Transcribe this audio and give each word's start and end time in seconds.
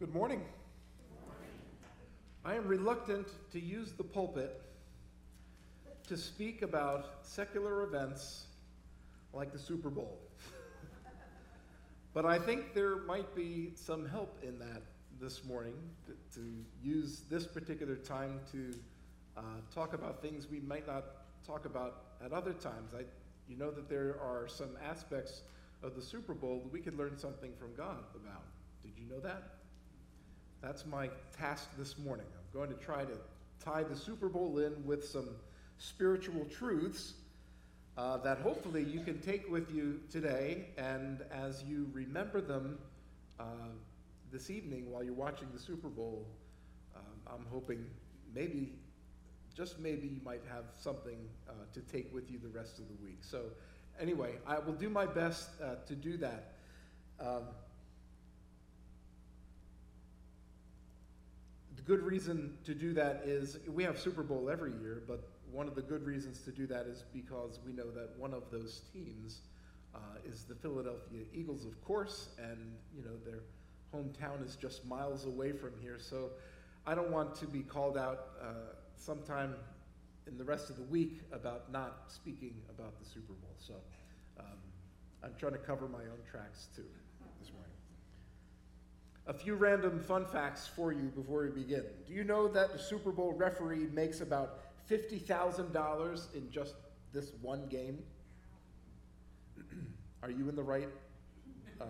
Good 0.00 0.14
morning. 0.14 0.40
I 2.42 2.54
am 2.54 2.66
reluctant 2.66 3.28
to 3.52 3.60
use 3.60 3.92
the 3.92 4.02
pulpit 4.02 4.62
to 6.08 6.16
speak 6.16 6.62
about 6.62 7.18
secular 7.20 7.82
events 7.82 8.46
like 9.34 9.52
the 9.52 9.58
Super 9.58 9.90
Bowl. 9.90 10.18
but 12.14 12.24
I 12.24 12.38
think 12.38 12.72
there 12.72 12.96
might 13.02 13.36
be 13.36 13.72
some 13.74 14.08
help 14.08 14.38
in 14.42 14.58
that 14.60 14.80
this 15.20 15.44
morning 15.44 15.74
to, 16.06 16.12
to 16.40 16.46
use 16.82 17.24
this 17.28 17.46
particular 17.46 17.96
time 17.96 18.40
to 18.52 18.74
uh, 19.36 19.42
talk 19.70 19.92
about 19.92 20.22
things 20.22 20.48
we 20.50 20.60
might 20.60 20.86
not 20.86 21.04
talk 21.46 21.66
about 21.66 22.04
at 22.24 22.32
other 22.32 22.54
times. 22.54 22.94
I, 22.94 23.02
you 23.50 23.58
know 23.58 23.70
that 23.70 23.90
there 23.90 24.16
are 24.18 24.48
some 24.48 24.78
aspects 24.82 25.42
of 25.82 25.94
the 25.94 26.00
Super 26.00 26.32
Bowl 26.32 26.60
that 26.64 26.72
we 26.72 26.80
could 26.80 26.96
learn 26.96 27.18
something 27.18 27.52
from 27.58 27.74
God 27.76 28.02
about. 28.14 28.44
Did 28.82 28.92
you 28.96 29.04
know 29.06 29.20
that? 29.20 29.59
That's 30.62 30.84
my 30.84 31.08
task 31.36 31.70
this 31.78 31.98
morning. 31.98 32.26
I'm 32.34 32.58
going 32.58 32.68
to 32.68 32.84
try 32.84 33.04
to 33.04 33.16
tie 33.64 33.82
the 33.82 33.96
Super 33.96 34.28
Bowl 34.28 34.58
in 34.58 34.84
with 34.84 35.08
some 35.08 35.30
spiritual 35.78 36.44
truths 36.44 37.14
uh, 37.96 38.18
that 38.18 38.38
hopefully 38.38 38.84
you 38.84 39.00
can 39.00 39.18
take 39.20 39.50
with 39.50 39.72
you 39.74 40.00
today, 40.10 40.66
and 40.76 41.22
as 41.32 41.64
you 41.64 41.88
remember 41.94 42.42
them 42.42 42.78
uh, 43.38 43.44
this 44.30 44.50
evening 44.50 44.90
while 44.90 45.02
you're 45.02 45.14
watching 45.14 45.48
the 45.54 45.58
Super 45.58 45.88
Bowl, 45.88 46.26
um, 46.94 47.02
I'm 47.26 47.46
hoping 47.50 47.86
maybe, 48.34 48.74
just 49.56 49.80
maybe, 49.80 50.08
you 50.08 50.20
might 50.24 50.42
have 50.46 50.64
something 50.76 51.18
uh, 51.48 51.52
to 51.72 51.80
take 51.80 52.12
with 52.12 52.30
you 52.30 52.38
the 52.38 52.48
rest 52.48 52.78
of 52.78 52.84
the 52.86 53.02
week. 53.02 53.18
So, 53.22 53.44
anyway, 53.98 54.34
I 54.46 54.58
will 54.58 54.74
do 54.74 54.90
my 54.90 55.06
best 55.06 55.48
uh, 55.62 55.76
to 55.86 55.94
do 55.94 56.18
that. 56.18 56.52
Um, 57.18 57.44
the 61.76 61.82
good 61.82 62.02
reason 62.02 62.56
to 62.64 62.74
do 62.74 62.92
that 62.94 63.22
is 63.24 63.58
we 63.68 63.84
have 63.84 63.98
Super 63.98 64.22
Bowl 64.22 64.50
every 64.50 64.72
year, 64.80 65.02
but 65.06 65.28
one 65.50 65.68
of 65.68 65.74
the 65.74 65.82
good 65.82 66.04
reasons 66.04 66.40
to 66.42 66.52
do 66.52 66.66
that 66.66 66.86
is 66.86 67.04
because 67.12 67.60
we 67.64 67.72
know 67.72 67.90
that 67.90 68.10
one 68.16 68.32
of 68.34 68.44
those 68.50 68.82
teams 68.92 69.42
uh, 69.94 69.98
is 70.24 70.44
the 70.44 70.54
Philadelphia 70.54 71.24
Eagles, 71.34 71.64
of 71.64 71.82
course, 71.84 72.28
and 72.38 72.58
you 72.96 73.02
know 73.02 73.16
their 73.24 73.40
hometown 73.94 74.44
is 74.44 74.56
just 74.56 74.84
miles 74.84 75.26
away 75.26 75.52
from 75.52 75.72
here. 75.80 75.98
So 75.98 76.30
I 76.86 76.94
don't 76.94 77.10
want 77.10 77.34
to 77.36 77.46
be 77.46 77.60
called 77.60 77.98
out 77.98 78.28
uh, 78.40 78.74
sometime 78.96 79.54
in 80.26 80.38
the 80.38 80.44
rest 80.44 80.70
of 80.70 80.76
the 80.76 80.84
week 80.84 81.22
about 81.32 81.72
not 81.72 82.04
speaking 82.08 82.54
about 82.68 82.98
the 83.00 83.04
Super 83.04 83.32
Bowl. 83.32 83.54
So 83.58 83.74
um, 84.38 84.58
I'm 85.24 85.34
trying 85.38 85.52
to 85.52 85.58
cover 85.58 85.88
my 85.88 86.02
own 86.02 86.20
tracks 86.30 86.68
too. 86.74 86.84
A 89.30 89.32
few 89.32 89.54
random 89.54 90.00
fun 90.00 90.26
facts 90.26 90.66
for 90.66 90.90
you 90.90 91.04
before 91.14 91.42
we 91.42 91.50
begin. 91.50 91.84
Do 92.04 92.12
you 92.12 92.24
know 92.24 92.48
that 92.48 92.72
the 92.72 92.80
Super 92.80 93.12
Bowl 93.12 93.32
referee 93.32 93.86
makes 93.92 94.22
about 94.22 94.58
$50,000 94.90 96.34
in 96.34 96.50
just 96.50 96.74
this 97.12 97.30
one 97.40 97.68
game? 97.68 98.02
Are 100.24 100.32
you 100.32 100.48
in 100.48 100.56
the 100.56 100.64
right 100.64 100.88
uh, 101.80 101.84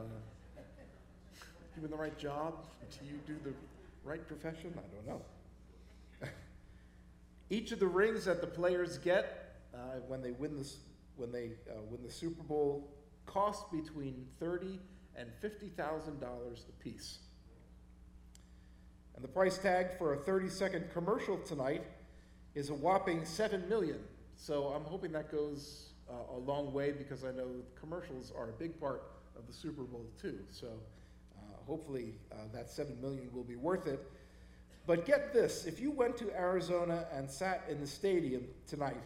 you 1.79 1.83
in 1.83 1.91
the 1.91 1.97
right 1.97 2.19
job? 2.19 2.67
Do 2.91 3.07
you 3.07 3.19
do 3.27 3.37
the 3.43 3.55
right 4.05 4.29
profession? 4.29 4.75
I 4.77 4.95
don't 4.95 5.07
know. 5.07 5.23
Each 7.49 7.73
of 7.73 7.81
the 7.81 7.87
rings 7.87 8.27
that 8.27 8.43
the 8.43 8.49
players 8.49 8.99
get 8.99 9.57
uh, 9.75 10.01
when 10.09 10.21
they 10.21 10.33
win 10.33 10.59
this 10.59 10.77
when 11.17 11.33
they 11.33 11.53
uh, 11.71 11.81
win 11.89 12.03
the 12.03 12.13
Super 12.13 12.43
Bowl 12.43 12.87
cost 13.25 13.73
between 13.73 14.27
thirty 14.39 14.79
and 15.17 15.31
fifty 15.41 15.71
thousand 15.71 16.21
dollars 16.21 16.67
apiece. 16.69 17.21
And 19.15 19.25
the 19.25 19.29
price 19.29 19.59
tag 19.59 19.99
for 19.99 20.15
a 20.15 20.17
thirty-second 20.17 20.93
commercial 20.93 21.39
tonight 21.39 21.83
is 22.55 22.71
a 22.71 22.75
whopping 22.75 23.25
seven 23.25 23.69
million. 23.69 23.99
So 24.37 24.69
I'm 24.69 24.85
hoping 24.85 25.13
that 25.13 25.31
goes 25.31 25.91
uh, 26.09 26.37
a 26.37 26.39
long 26.39 26.73
way 26.73 26.93
because 26.93 27.25
I 27.25 27.31
know 27.33 27.49
commercials 27.79 28.33
are 28.37 28.49
a 28.49 28.53
big 28.53 28.81
part 28.81 29.03
of 29.37 29.47
the 29.47 29.53
Super 29.53 29.83
Bowl 29.83 30.07
too. 30.21 30.39
So 30.51 30.67
uh, 30.67 31.43
hopefully 31.67 32.15
uh, 32.33 32.37
that 32.53 32.71
seven 32.71 33.01
million 33.01 33.29
will 33.33 33.45
be 33.45 33.57
worth 33.57 33.87
it. 33.87 34.01
But 34.87 35.05
get 35.05 35.33
this: 35.33 35.67
if 35.67 35.81
you 35.81 35.91
went 35.91 36.17
to 36.17 36.35
Arizona 36.35 37.07
and 37.13 37.31
sat 37.31 37.65
in 37.69 37.81
the 37.81 37.87
stadium 37.87 38.47
tonight, 38.67 39.03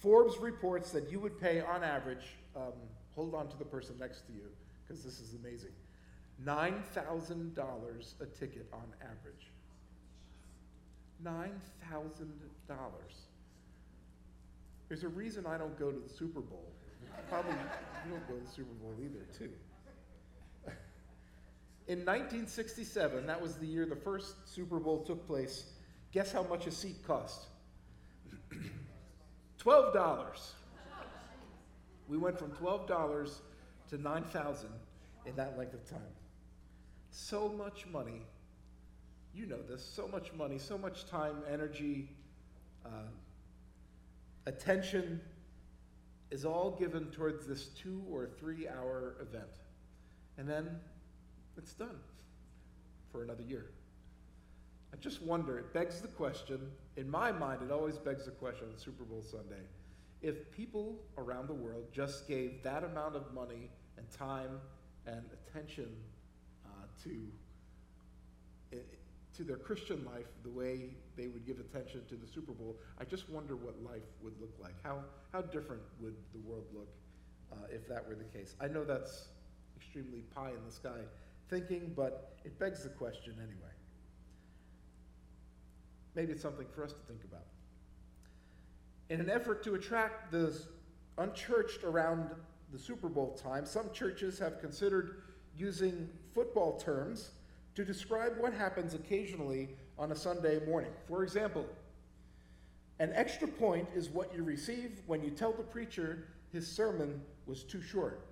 Forbes 0.00 0.38
reports 0.38 0.90
that 0.92 1.10
you 1.10 1.20
would 1.20 1.38
pay 1.40 1.60
on 1.60 1.84
average. 1.84 2.36
Um, 2.56 2.72
hold 3.14 3.34
on 3.34 3.48
to 3.48 3.58
the 3.58 3.64
person 3.64 3.94
next 4.00 4.26
to 4.26 4.32
you 4.32 4.48
because 4.82 5.04
this 5.04 5.20
is 5.20 5.34
amazing. 5.34 5.72
$9,000 6.44 8.20
a 8.20 8.26
ticket 8.26 8.66
on 8.72 8.84
average. 9.00 9.50
$9,000. 11.24 11.50
There's 14.88 15.04
a 15.04 15.08
reason 15.08 15.46
I 15.46 15.56
don't 15.56 15.78
go 15.78 15.90
to 15.90 15.98
the 15.98 16.12
Super 16.12 16.40
Bowl. 16.40 16.64
Probably 17.28 17.52
you 17.52 18.10
don't 18.10 18.28
go 18.28 18.34
to 18.34 18.40
the 18.40 18.50
Super 18.50 18.74
Bowl 18.74 18.94
either, 19.00 19.24
too. 19.38 19.50
In 21.88 21.98
1967, 22.00 23.26
that 23.26 23.40
was 23.40 23.56
the 23.56 23.66
year 23.66 23.86
the 23.86 23.96
first 23.96 24.48
Super 24.48 24.78
Bowl 24.78 25.02
took 25.02 25.26
place, 25.26 25.64
guess 26.12 26.30
how 26.32 26.42
much 26.44 26.66
a 26.66 26.70
seat 26.70 27.04
cost? 27.06 27.46
$12. 29.58 30.40
We 32.08 32.18
went 32.18 32.38
from 32.38 32.50
$12 32.52 33.30
to 33.90 33.98
9000 33.98 34.68
in 35.26 35.36
that 35.36 35.58
length 35.58 35.74
of 35.74 35.88
time. 35.88 36.00
So 37.12 37.48
much 37.48 37.86
money 37.86 38.22
you 39.34 39.46
know 39.46 39.62
this, 39.68 39.84
so 39.84 40.06
much 40.08 40.32
money, 40.34 40.58
so 40.58 40.76
much 40.76 41.06
time, 41.06 41.36
energy, 41.50 42.10
uh, 42.84 43.08
attention 44.46 45.20
is 46.30 46.44
all 46.44 46.70
given 46.70 47.06
towards 47.06 47.46
this 47.46 47.66
two 47.68 48.02
or 48.10 48.28
three 48.38 48.68
hour 48.68 49.16
event. 49.20 49.50
And 50.38 50.48
then 50.48 50.68
it's 51.56 51.72
done 51.72 51.98
for 53.10 53.22
another 53.22 53.42
year. 53.42 53.66
I 54.92 54.96
just 54.98 55.22
wonder, 55.22 55.58
it 55.58 55.72
begs 55.72 56.00
the 56.00 56.08
question, 56.08 56.60
in 56.96 57.08
my 57.08 57.32
mind, 57.32 57.62
it 57.62 57.70
always 57.70 57.96
begs 57.96 58.26
the 58.26 58.30
question 58.32 58.66
on 58.70 58.78
Super 58.78 59.04
Bowl 59.04 59.22
Sunday 59.22 59.62
if 60.20 60.52
people 60.52 61.00
around 61.18 61.48
the 61.48 61.54
world 61.54 61.84
just 61.92 62.28
gave 62.28 62.62
that 62.62 62.84
amount 62.84 63.16
of 63.16 63.32
money 63.34 63.70
and 63.96 64.08
time 64.10 64.60
and 65.06 65.24
attention 65.48 65.88
to 67.04 67.10
to 69.36 69.44
their 69.44 69.56
Christian 69.56 70.04
life 70.04 70.26
the 70.42 70.50
way 70.50 70.90
they 71.16 71.26
would 71.26 71.46
give 71.46 71.58
attention 71.58 72.02
to 72.08 72.16
the 72.16 72.26
Super 72.26 72.52
Bowl, 72.52 72.76
I 72.98 73.04
just 73.04 73.28
wonder 73.30 73.56
what 73.56 73.82
life 73.82 74.02
would 74.22 74.38
look 74.40 74.52
like. 74.60 74.74
How, 74.82 75.00
how 75.32 75.42
different 75.42 75.82
would 76.00 76.14
the 76.32 76.40
world 76.40 76.66
look 76.74 76.88
uh, 77.52 77.56
if 77.70 77.88
that 77.88 78.06
were 78.06 78.14
the 78.14 78.24
case? 78.24 78.54
I 78.60 78.68
know 78.68 78.84
that's 78.84 79.28
extremely 79.76 80.20
pie 80.34 80.50
in 80.50 80.64
the 80.64 80.70
sky 80.70 81.00
thinking, 81.48 81.92
but 81.96 82.36
it 82.44 82.58
begs 82.58 82.82
the 82.82 82.90
question 82.90 83.34
anyway. 83.38 83.72
Maybe 86.14 86.32
it's 86.32 86.42
something 86.42 86.66
for 86.74 86.84
us 86.84 86.92
to 86.92 87.00
think 87.08 87.24
about. 87.24 87.46
In 89.08 89.20
an 89.20 89.30
effort 89.30 89.62
to 89.64 89.74
attract 89.74 90.30
the 90.30 90.58
unchurched 91.18 91.84
around 91.84 92.30
the 92.70 92.78
Super 92.78 93.08
Bowl 93.08 93.34
time, 93.34 93.64
some 93.64 93.90
churches 93.92 94.38
have 94.38 94.60
considered 94.60 95.22
using 95.56 96.08
football 96.34 96.78
terms 96.78 97.30
to 97.74 97.84
describe 97.84 98.32
what 98.38 98.52
happens 98.52 98.94
occasionally 98.94 99.70
on 99.98 100.12
a 100.12 100.16
Sunday 100.16 100.64
morning. 100.66 100.90
For 101.08 101.22
example, 101.22 101.66
an 102.98 103.12
extra 103.14 103.48
point 103.48 103.88
is 103.94 104.10
what 104.10 104.34
you 104.34 104.44
receive 104.44 105.00
when 105.06 105.22
you 105.22 105.30
tell 105.30 105.52
the 105.52 105.62
preacher 105.62 106.28
his 106.52 106.70
sermon 106.70 107.20
was 107.46 107.62
too 107.62 107.80
short. 107.80 108.26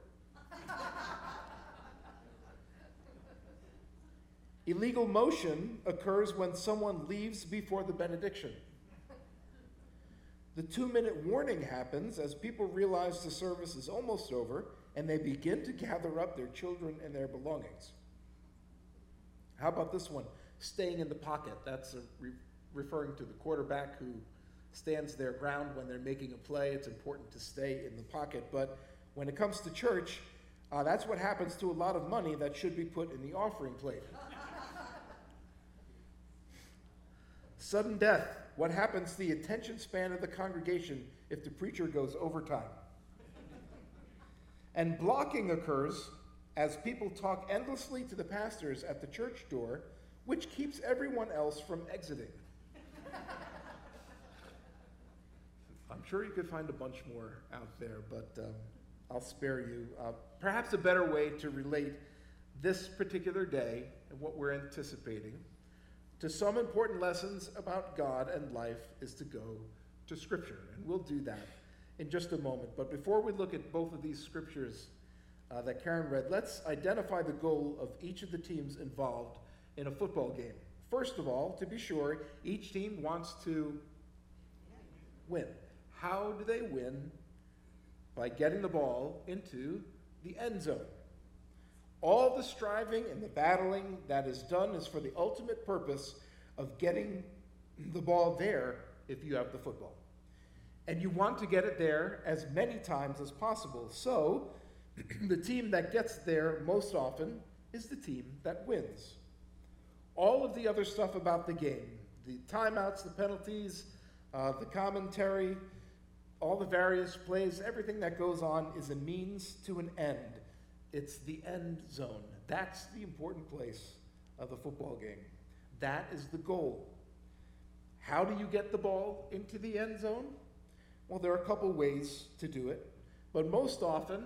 Illegal 4.67 5.09
motion 5.09 5.79
occurs 5.87 6.35
when 6.37 6.55
someone 6.55 7.09
leaves 7.09 7.45
before 7.45 7.83
the 7.83 7.93
benediction. 7.93 8.53
The 10.55 10.63
two 10.63 10.87
minute 10.87 11.25
warning 11.25 11.63
happens 11.63 12.19
as 12.19 12.35
people 12.35 12.67
realize 12.67 13.25
the 13.25 13.31
service 13.31 13.75
is 13.75 13.89
almost 13.89 14.33
over 14.33 14.67
and 14.97 15.09
they 15.09 15.19
begin 15.19 15.65
to 15.65 15.73
gather 15.73 16.21
up 16.21 16.37
their 16.37 16.49
children 16.49 16.97
and 17.05 17.15
their 17.15 17.29
belongings. 17.29 17.91
How 19.57 19.69
about 19.69 19.93
this 19.93 20.11
one? 20.11 20.25
Staying 20.59 20.99
in 20.99 21.09
the 21.09 21.15
pocket. 21.15 21.55
That's 21.65 21.95
re- 22.19 22.33
referring 22.75 23.15
to 23.17 23.25
the 23.25 23.33
quarterback 23.35 23.99
who 23.99 24.07
stands 24.73 25.15
their 25.15 25.33
ground 25.33 25.71
when 25.75 25.87
they're 25.87 25.99
making 25.99 26.33
a 26.33 26.37
play. 26.37 26.71
It's 26.71 26.87
important 26.87 27.31
to 27.33 27.41
stay 27.41 27.83
in 27.87 27.97
the 27.97 28.03
pocket. 28.03 28.45
But 28.51 28.79
when 29.15 29.29
it 29.29 29.37
comes 29.37 29.61
to 29.61 29.71
church, 29.71 30.21
uh, 30.73 30.83
that's 30.83 31.07
what 31.07 31.19
happens 31.19 31.57
to 31.57 31.71
a 31.71 31.73
lot 31.73 31.97
of 31.97 32.09
money 32.09 32.35
that 32.37 32.57
should 32.57 32.77
be 32.77 32.85
put 32.85 33.13
in 33.13 33.21
the 33.23 33.37
offering 33.37 33.75
plate. 33.75 34.03
Sudden 37.59 37.99
death. 37.99 38.37
What 38.57 38.71
happens 38.71 39.13
to 39.13 39.19
the 39.19 39.33
attention 39.33 39.79
span 39.79 40.13
of 40.13 40.21
the 40.21 40.27
congregation 40.27 41.07
if 41.29 41.45
the 41.45 41.51
preacher 41.51 41.87
goes 41.87 42.17
overtime? 42.21 42.69
And 44.75 44.99
blocking 44.99 45.51
occurs 45.51 46.11
as 46.57 46.77
people 46.79 47.11
talk 47.11 47.49
endlessly 47.51 48.03
to 48.05 48.15
the 48.15 48.25
pastors 48.25 48.85
at 48.85 49.01
the 49.01 49.07
church 49.07 49.47
door, 49.49 49.85
which 50.25 50.51
keeps 50.51 50.81
everyone 50.81 51.31
else 51.33 51.61
from 51.61 51.83
exiting. 51.93 52.29
I'm 55.91 56.03
sure 56.05 56.25
you 56.25 56.31
could 56.31 56.49
find 56.49 56.69
a 56.69 56.73
bunch 56.73 57.03
more 57.13 57.39
out 57.53 57.79
there, 57.79 58.03
but 58.09 58.31
um, 58.39 58.55
I'll 59.11 59.21
spare 59.21 59.61
you. 59.61 59.89
Uh, 59.99 60.13
perhaps 60.39 60.73
a 60.73 60.79
better 60.79 61.05
way 61.05 61.31
to 61.31 61.51
relate 61.51 61.95
this 62.63 62.89
particular 62.89 63.45
day 63.45 63.85
and 64.11 64.21
what 64.21 64.37
we're 64.37 64.53
anticipating 64.53 65.35
to 66.21 66.29
some 66.29 66.59
important 66.59 67.01
lessons 67.01 67.51
about 67.57 67.97
God 67.97 68.29
and 68.29 68.53
life 68.53 68.89
is 69.01 69.15
to 69.15 69.25
go 69.25 69.57
to 70.07 70.17
Scripture. 70.17 70.61
And 70.77 70.87
we'll 70.87 70.99
do 70.99 71.21
that 71.23 71.47
in 72.01 72.09
just 72.09 72.33
a 72.33 72.39
moment. 72.39 72.71
But 72.79 72.91
before 72.91 73.21
we 73.21 73.31
look 73.31 73.53
at 73.53 73.71
both 73.71 73.93
of 73.93 74.01
these 74.01 74.19
scriptures 74.19 74.87
uh, 75.51 75.61
that 75.63 75.85
Karen 75.85 76.09
read, 76.09 76.25
let's 76.31 76.63
identify 76.67 77.23
the 77.23 77.33
goal 77.33 77.77
of 77.79 77.91
each 78.01 78.23
of 78.23 78.33
the 78.33 78.39
teams 78.39 78.77
involved 78.77 79.39
in 79.77 79.87
a 79.87 79.91
football 79.91 80.31
game. 80.31 80.55
First 80.91 81.19
of 81.19 81.29
all, 81.29 81.57
to 81.59 81.67
be 81.67 81.77
sure, 81.77 82.23
each 82.43 82.73
team 82.73 83.03
wants 83.03 83.35
to 83.45 83.79
win. 85.29 85.45
How 85.95 86.33
do 86.39 86.45
they 86.45 86.63
win? 86.63 87.11
By 88.17 88.31
getting 88.31 88.63
the 88.63 88.69
ball 88.69 89.23
into 89.27 89.83
the 90.25 90.37
end 90.39 90.63
zone. 90.63 90.87
All 92.01 92.35
the 92.35 92.43
striving 92.43 93.05
and 93.11 93.23
the 93.23 93.29
battling 93.29 93.99
that 94.09 94.27
is 94.27 94.43
done 94.45 94.75
is 94.75 94.87
for 94.87 95.01
the 95.01 95.13
ultimate 95.19 95.67
purpose 95.67 96.15
of 96.57 96.79
getting 96.79 97.23
the 97.93 98.01
ball 98.01 98.37
there 98.37 98.77
if 99.07 99.23
you 99.23 99.37
have 99.37 99.53
the 99.53 99.59
football. 99.59 99.93
And 100.91 101.01
you 101.01 101.09
want 101.09 101.39
to 101.39 101.47
get 101.47 101.63
it 101.63 101.79
there 101.79 102.21
as 102.27 102.49
many 102.53 102.75
times 102.79 103.21
as 103.21 103.31
possible. 103.31 103.87
So, 103.91 104.49
the 105.29 105.37
team 105.37 105.71
that 105.71 105.93
gets 105.93 106.17
there 106.17 106.63
most 106.67 106.97
often 106.97 107.39
is 107.73 107.87
the 107.87 107.95
team 107.95 108.25
that 108.43 108.67
wins. 108.67 109.15
All 110.17 110.45
of 110.45 110.53
the 110.53 110.67
other 110.67 110.85
stuff 110.85 111.15
about 111.15 111.47
the 111.47 111.53
game 111.53 111.93
the 112.27 112.39
timeouts, 112.53 113.05
the 113.05 113.11
penalties, 113.11 113.85
uh, 114.35 114.51
the 114.59 114.67
commentary, 114.67 115.57
all 116.41 116.57
the 116.57 116.67
various 116.67 117.17
plays, 117.17 117.63
everything 117.65 118.01
that 118.01 118.19
goes 118.19 118.43
on 118.43 118.73
is 118.77 118.91
a 118.91 118.97
means 118.97 119.59
to 119.67 119.79
an 119.79 119.93
end. 119.97 120.19
It's 120.93 121.19
the 121.19 121.41
end 121.47 121.79
zone. 121.89 122.25
That's 122.49 122.87
the 122.87 123.03
important 123.03 123.49
place 123.49 123.93
of 124.41 124.51
the 124.51 124.57
football 124.57 124.99
game. 125.01 125.25
That 125.79 126.09
is 126.13 126.27
the 126.27 126.39
goal. 126.39 126.89
How 128.01 128.25
do 128.25 128.37
you 128.41 128.47
get 128.47 128.73
the 128.73 128.79
ball 128.79 129.29
into 129.31 129.57
the 129.57 129.79
end 129.79 130.01
zone? 130.01 130.27
Well, 131.11 131.19
there 131.19 131.33
are 131.33 131.43
a 131.43 131.45
couple 131.45 131.73
ways 131.73 132.27
to 132.39 132.47
do 132.47 132.69
it, 132.69 132.89
but 133.33 133.51
most 133.51 133.83
often 133.83 134.23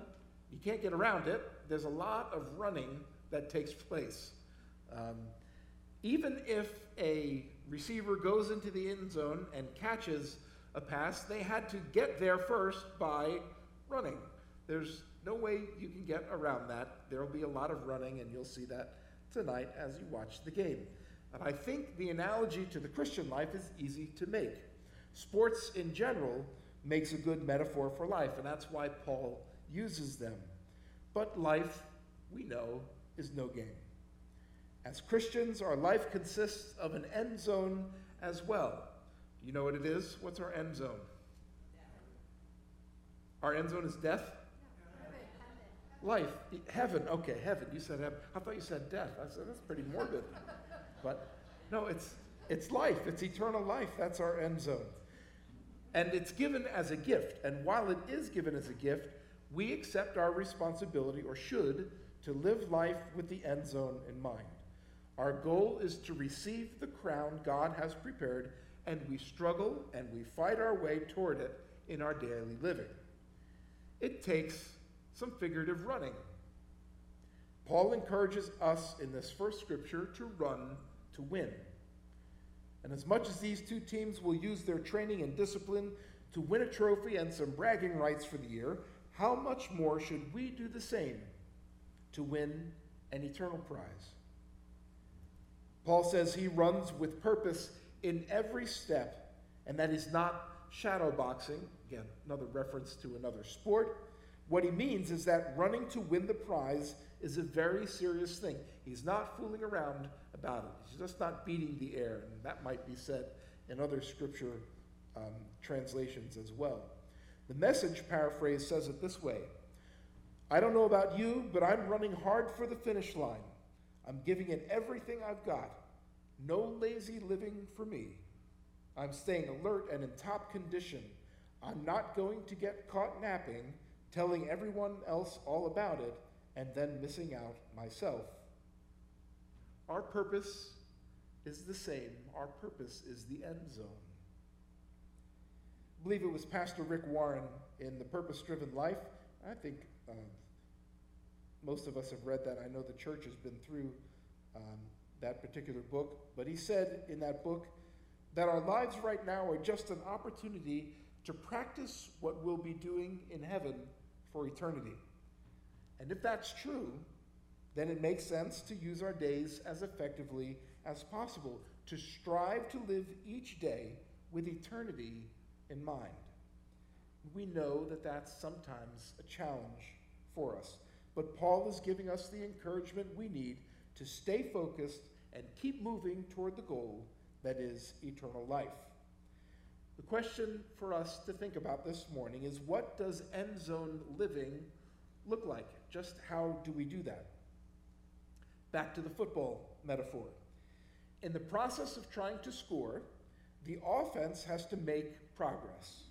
you 0.53 0.59
can't 0.63 0.83
get 0.83 0.93
around 0.93 1.29
it. 1.29 1.41
There's 1.67 1.85
a 1.85 1.89
lot 1.89 2.31
of 2.35 2.43
running 2.59 3.01
that 3.31 3.49
takes 3.49 3.73
place. 3.73 4.33
Um, 4.93 5.17
even 6.03 6.43
if 6.47 6.69
a 6.99 7.47
receiver 7.71 8.17
goes 8.17 8.51
into 8.51 8.71
the 8.71 8.91
end 8.91 9.11
zone 9.11 9.47
and 9.57 9.67
catches 9.75 10.37
a 10.75 10.81
pass, 10.83 11.23
they 11.23 11.41
had 11.43 11.71
to 11.71 11.79
get 11.95 12.21
there 12.21 12.37
first 12.37 12.85
by 12.99 13.39
running. 13.89 14.19
There's 14.67 15.05
no 15.25 15.33
way 15.35 15.61
you 15.81 15.89
can 15.89 16.05
get 16.07 16.29
around 16.31 16.69
that. 16.69 16.97
There 17.09 17.25
will 17.25 17.33
be 17.33 17.43
a 17.43 17.49
lot 17.49 17.71
of 17.71 17.87
running, 17.87 18.21
and 18.21 18.31
you'll 18.31 18.45
see 18.45 18.67
that 18.67 18.93
tonight 19.33 19.71
as 19.79 19.99
you 19.99 20.07
watch 20.11 20.45
the 20.45 20.51
game. 20.51 20.87
And 21.33 21.43
I 21.43 21.51
think 21.51 21.97
the 21.97 22.11
analogy 22.11 22.67
to 22.73 22.79
the 22.79 22.89
Christian 22.89 23.31
life 23.31 23.55
is 23.55 23.71
easy 23.79 24.13
to 24.19 24.27
make. 24.27 24.57
Sports 25.15 25.71
in 25.75 25.95
general 25.95 26.45
makes 26.85 27.13
a 27.13 27.17
good 27.17 27.47
metaphor 27.47 27.91
for 27.97 28.07
life, 28.07 28.37
and 28.37 28.45
that's 28.45 28.71
why 28.71 28.89
Paul 28.89 29.41
uses 29.73 30.17
them. 30.17 30.35
But 31.15 31.41
life, 31.41 31.83
we 32.35 32.43
know, 32.45 32.83
is 33.17 33.33
no 33.35 33.47
game. 33.47 33.77
As 34.85 35.01
Christians, 35.01 35.63
our 35.63 35.77
life 35.77 36.11
consists 36.11 36.77
of 36.79 36.95
an 36.95 37.05
end 37.15 37.41
zone 37.41 37.85
as 38.23 38.43
well. 38.43 38.89
You 39.45 39.53
know 39.53 39.65
what 39.65 39.75
it 39.75 39.87
is? 39.87 40.19
What's 40.21 40.41
our 40.41 40.53
end 40.53 40.75
zone? 40.75 41.01
Our 43.43 43.55
end 43.55 43.71
zone 43.71 43.85
is 43.85 43.97
death? 43.97 44.31
Life, 46.03 46.33
heaven. 46.69 47.03
Okay, 47.09 47.37
heaven. 47.43 47.67
You 47.73 47.81
said 47.81 48.01
heaven. 48.01 48.19
I 48.35 48.39
thought 48.39 48.55
you 48.55 48.61
said 48.61 48.91
death. 48.91 49.11
I 49.19 49.33
said 49.33 49.45
that's 49.49 49.61
pretty 49.61 49.85
morbid. 49.91 50.25
but 51.03 51.39
no, 51.71 51.87
it's 51.87 52.15
it's 52.51 52.71
life. 52.71 52.99
It's 53.07 53.23
eternal 53.23 53.63
life. 53.63 53.89
That's 53.99 54.21
our 54.21 54.39
end 54.39 54.61
zone. 54.61 54.85
And 55.95 56.13
it's 56.13 56.33
given 56.33 56.67
as 56.75 56.91
a 56.91 56.97
gift. 56.97 57.45
And 57.45 57.65
while 57.65 57.91
it 57.91 57.99
is 58.09 58.29
given 58.29 58.57
as 58.57 58.69
a 58.69 58.75
gift, 58.75 59.09
we 59.53 59.73
accept 59.73 60.17
our 60.19 60.33
responsibility, 60.33 61.23
or 61.23 61.37
should, 61.37 61.91
to 62.25 62.33
live 62.33 62.71
life 62.71 62.97
with 63.15 63.29
the 63.29 63.41
end 63.45 63.67
zone 63.67 63.99
in 64.09 64.21
mind. 64.21 64.47
Our 65.17 65.33
goal 65.33 65.79
is 65.81 65.99
to 65.99 66.13
receive 66.15 66.81
the 66.81 66.89
crown 66.89 67.39
God 67.45 67.75
has 67.79 67.95
prepared, 67.95 68.53
and 68.87 69.01
we 69.09 69.19
struggle 69.19 69.85
and 69.95 70.09
we 70.13 70.25
fight 70.37 70.59
our 70.59 70.75
way 70.75 71.01
toward 71.15 71.41
it 71.41 71.61
in 71.89 72.03
our 72.03 72.15
daily 72.15 72.57
living. 72.61 72.87
It 74.01 74.23
takes 74.23 74.71
some 75.15 75.31
figurative 75.39 75.87
running. 75.87 76.13
Paul 77.67 77.93
encourages 77.93 78.51
us 78.61 78.97
in 79.01 79.13
this 79.13 79.31
first 79.31 79.61
scripture 79.61 80.11
to 80.17 80.27
run 80.39 80.77
to 81.15 81.23
win. 81.23 81.51
And 82.85 82.93
as 82.93 83.07
much 83.07 83.29
as 83.29 83.41
these 83.41 83.63
two 83.63 83.81
teams 83.81 84.21
will 84.21 84.35
use 84.35 84.63
their 84.63 84.79
training 84.79 85.23
and 85.23 85.35
discipline 85.35 85.91
to 86.35 86.41
win 86.43 86.61
a 86.61 86.67
trophy 86.67 87.17
and 87.17 87.33
some 87.33 87.51
bragging 87.51 87.97
rights 87.97 88.27
for 88.27 88.37
the 88.37 88.47
year, 88.47 88.79
how 89.13 89.35
much 89.35 89.71
more 89.71 89.99
should 89.99 90.33
we 90.35 90.51
do 90.51 90.69
the 90.69 90.81
same 90.81 91.19
to 92.13 92.23
win 92.23 92.71
an 93.13 93.23
eternal 93.23 93.59
prize? 93.59 94.13
Paul 95.87 96.05
says 96.05 96.35
he 96.35 96.49
runs 96.49 96.93
with 96.93 97.23
purpose 97.23 97.71
in 98.03 98.27
every 98.31 98.67
step, 98.67 99.33
and 99.67 99.79
that 99.79 99.91
is 99.91 100.13
not 100.13 100.51
shadow 100.71 101.11
boxing. 101.11 101.61
Again, 101.89 102.05
another 102.27 102.47
reference 102.47 102.95
to 102.97 103.17
another 103.17 103.45
sport. 103.45 104.09
What 104.49 104.65
he 104.65 104.71
means 104.71 105.11
is 105.11 105.25
that 105.25 105.55
running 105.57 105.89
to 105.89 106.01
win 106.01 106.27
the 106.27 106.35
prize 106.35 106.97
is 107.23 107.39
a 107.39 107.43
very 107.43 107.87
serious 107.87 108.39
thing. 108.39 108.57
He's 108.85 109.05
not 109.05 109.39
fooling 109.39 109.63
around 109.63 110.09
about 110.45 110.65
it. 110.65 110.71
He's 110.91 110.99
just 110.99 111.19
not 111.19 111.47
beating 111.47 111.77
the 111.81 111.97
air, 111.97 112.25
and 112.31 112.43
that 112.43 112.63
might 112.63 112.87
be 112.87 112.95
said 112.95 113.25
in 113.71 113.81
other 113.81 114.03
scripture 114.03 114.53
um, 115.17 115.33
translations 115.63 116.37
as 116.37 116.53
well. 116.53 116.83
The 117.49 117.55
message 117.55 118.03
paraphrase 118.09 118.67
says 118.67 118.89
it 118.89 119.01
this 119.01 119.23
way 119.23 119.39
I 120.51 120.61
don't 120.61 120.75
know 120.75 120.85
about 120.85 121.19
you, 121.19 121.49
but 121.53 121.63
I'm 121.63 121.89
running 121.89 122.13
hard 122.13 122.49
for 122.57 122.67
the 122.67 122.77
finish 122.77 123.17
line. 123.17 123.45
I'm 124.07 124.21
giving 124.27 124.49
it 124.49 124.69
everything 124.71 125.21
I've 125.27 125.45
got. 125.47 125.71
No 126.47 126.77
lazy 126.79 127.21
living 127.21 127.67
for 127.75 127.87
me. 127.87 128.19
I'm 128.97 129.13
staying 129.13 129.49
alert 129.49 129.91
and 129.91 130.05
in 130.05 130.11
top 130.19 130.53
condition. 130.53 131.03
I'm 131.63 131.83
not 131.87 132.15
going 132.15 132.43
to 132.47 132.55
get 132.55 132.87
caught 132.89 133.21
napping, 133.23 133.73
telling 134.13 134.51
everyone 134.51 134.97
else 135.09 135.39
all 135.47 135.67
about 135.67 136.01
it, 136.01 136.15
and 136.55 136.69
then 136.75 137.01
missing 137.01 137.35
out 137.35 137.57
myself. 137.75 138.21
Our 139.89 140.03
purpose 140.03 140.73
is 141.45 141.63
the 141.63 141.75
same. 141.75 142.11
Our 142.37 142.47
purpose 142.47 143.03
is 143.09 143.25
the 143.25 143.45
end 143.45 143.61
zone. 143.73 143.85
I 146.01 146.03
believe 146.03 146.23
it 146.23 146.33
was 146.33 146.45
Pastor 146.45 146.83
Rick 146.83 147.07
Warren 147.07 147.45
in 147.81 147.99
The 147.99 148.05
Purpose 148.05 148.41
Driven 148.43 148.75
Life. 148.75 148.99
I 149.49 149.55
think 149.55 149.77
uh, 150.09 150.13
most 151.65 151.87
of 151.87 151.97
us 151.97 152.11
have 152.11 152.25
read 152.25 152.45
that. 152.45 152.59
I 152.65 152.73
know 152.73 152.83
the 152.83 152.93
church 152.95 153.25
has 153.25 153.35
been 153.37 153.57
through 153.67 153.91
um, 154.57 154.79
that 155.21 155.41
particular 155.41 155.81
book. 155.81 156.19
But 156.37 156.47
he 156.47 156.57
said 156.57 157.03
in 157.09 157.21
that 157.21 157.43
book 157.43 157.67
that 158.35 158.49
our 158.49 158.61
lives 158.61 158.97
right 159.03 159.25
now 159.27 159.49
are 159.51 159.59
just 159.59 159.91
an 159.91 160.01
opportunity 160.07 160.93
to 161.25 161.33
practice 161.33 162.11
what 162.21 162.45
we'll 162.45 162.57
be 162.57 162.75
doing 162.75 163.21
in 163.31 163.43
heaven 163.43 163.75
for 164.33 164.47
eternity. 164.47 164.97
And 166.01 166.11
if 166.11 166.23
that's 166.23 166.53
true, 166.61 166.93
then 167.75 167.89
it 167.89 168.01
makes 168.01 168.25
sense 168.25 168.61
to 168.63 168.75
use 168.75 169.03
our 169.03 169.13
days 169.13 169.61
as 169.67 169.83
effectively 169.83 170.57
as 170.87 171.03
possible, 171.03 171.61
to 171.87 171.97
strive 171.97 172.69
to 172.71 172.79
live 172.87 173.07
each 173.27 173.59
day 173.61 173.93
with 174.33 174.49
eternity 174.49 175.25
in 175.71 175.85
mind. 175.85 176.13
We 177.35 177.47
know 177.47 177.85
that 177.87 178.05
that's 178.05 178.33
sometimes 178.33 179.15
a 179.19 179.23
challenge 179.25 179.99
for 180.35 180.57
us, 180.57 180.79
but 181.15 181.37
Paul 181.37 181.69
is 181.69 181.81
giving 181.81 182.11
us 182.11 182.29
the 182.29 182.45
encouragement 182.45 183.07
we 183.17 183.29
need 183.29 183.59
to 183.97 184.05
stay 184.05 184.43
focused 184.53 185.01
and 185.33 185.43
keep 185.61 185.83
moving 185.83 186.25
toward 186.35 186.57
the 186.57 186.63
goal 186.63 187.07
that 187.43 187.57
is 187.57 187.95
eternal 188.03 188.47
life. 188.47 188.69
The 189.97 190.03
question 190.03 190.61
for 190.77 190.93
us 190.93 191.19
to 191.27 191.33
think 191.33 191.57
about 191.57 191.85
this 191.85 192.07
morning 192.13 192.43
is 192.45 192.61
what 192.61 192.99
does 192.99 193.23
end 193.33 193.61
zone 193.61 194.01
living 194.19 194.59
look 195.27 195.47
like? 195.47 195.69
Just 195.91 196.17
how 196.29 196.59
do 196.65 196.73
we 196.73 196.85
do 196.85 197.03
that? 197.05 197.27
Back 198.75 198.93
to 198.97 199.01
the 199.01 199.09
football 199.09 199.71
metaphor. 199.87 200.27
In 201.23 201.33
the 201.33 201.39
process 201.39 201.97
of 201.97 202.11
trying 202.11 202.41
to 202.43 202.51
score, 202.51 203.03
the 203.67 203.79
offense 203.87 204.43
has 204.43 204.67
to 204.67 204.77
make 204.77 205.33
progress. 205.37 206.03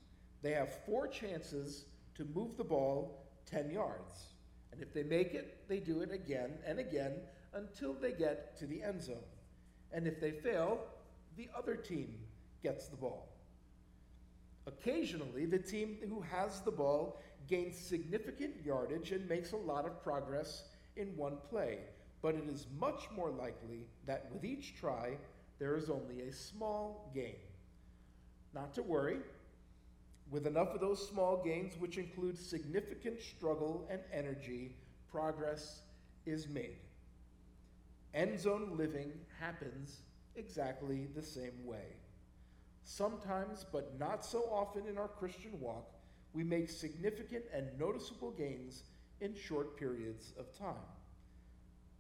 They 0.42 0.52
have 0.52 0.86
four 0.86 1.10
chances 1.10 1.84
to 2.16 2.24
move 2.34 2.56
the 2.56 2.64
ball 2.64 3.28
10 3.48 3.70
yards. 3.70 4.28
And 4.72 4.82
if 4.82 4.94
they 4.94 5.04
make 5.04 5.34
it, 5.34 5.68
they 5.68 5.80
do 5.82 6.00
it 6.00 6.14
again 6.14 6.52
and 6.66 6.80
again 6.80 7.16
until 7.54 7.94
they 7.94 8.14
get 8.14 8.58
to 8.60 8.66
the 8.66 8.82
end 8.82 9.02
zone. 9.02 9.28
And 9.92 10.08
if 10.08 10.22
they 10.22 10.32
fail, 10.32 10.86
the 11.36 11.50
other 11.58 11.76
team 11.76 12.16
gets 12.64 12.88
the 12.88 12.96
ball. 12.96 13.28
Occasionally, 14.68 15.48
the 15.48 15.60
team 15.60 15.98
who 16.08 16.22
has 16.22 16.62
the 16.62 16.72
ball 16.72 17.22
gains 17.50 17.78
significant 17.78 18.64
yardage 18.64 19.12
and 19.12 19.28
makes 19.28 19.52
a 19.52 19.58
lot 19.58 19.86
of 19.86 20.02
progress 20.02 20.64
in 20.96 21.08
one 21.18 21.40
play, 21.50 21.80
but 22.24 22.36
it 22.36 22.46
is 22.50 22.66
much 22.80 23.10
more 23.14 23.30
likely 23.30 23.86
that 24.08 24.30
with 24.34 24.46
each 24.46 24.76
try, 24.80 25.18
there 25.60 25.76
is 25.76 25.90
only 25.90 26.22
a 26.22 26.32
small 26.32 27.12
gain. 27.14 27.36
Not 28.56 28.74
to 28.76 28.82
worry, 28.82 29.18
with 30.32 30.48
enough 30.48 30.74
of 30.74 30.80
those 30.80 31.06
small 31.08 31.44
gains, 31.44 31.74
which 31.78 31.98
include 31.98 32.40
significant 32.40 33.22
struggle 33.22 33.86
and 33.92 34.00
energy, 34.12 34.78
progress 35.12 35.82
is 36.26 36.48
made. 36.48 36.78
End 38.14 38.40
zone 38.40 38.78
living 38.78 39.12
happens 39.40 40.04
exactly 40.38 41.08
the 41.14 41.22
same 41.22 41.66
way. 41.66 41.98
Sometimes, 42.86 43.66
but 43.70 44.00
not 44.00 44.26
so 44.26 44.44
often 44.50 44.88
in 44.88 44.98
our 44.98 45.10
Christian 45.10 45.60
walk, 45.60 45.92
we 46.34 46.44
make 46.44 46.70
significant 46.70 47.44
and 47.54 47.68
noticeable 47.78 48.32
gains 48.32 48.84
in 49.20 49.36
short 49.36 49.78
periods 49.78 50.34
of 50.40 50.58
time. 50.58 50.76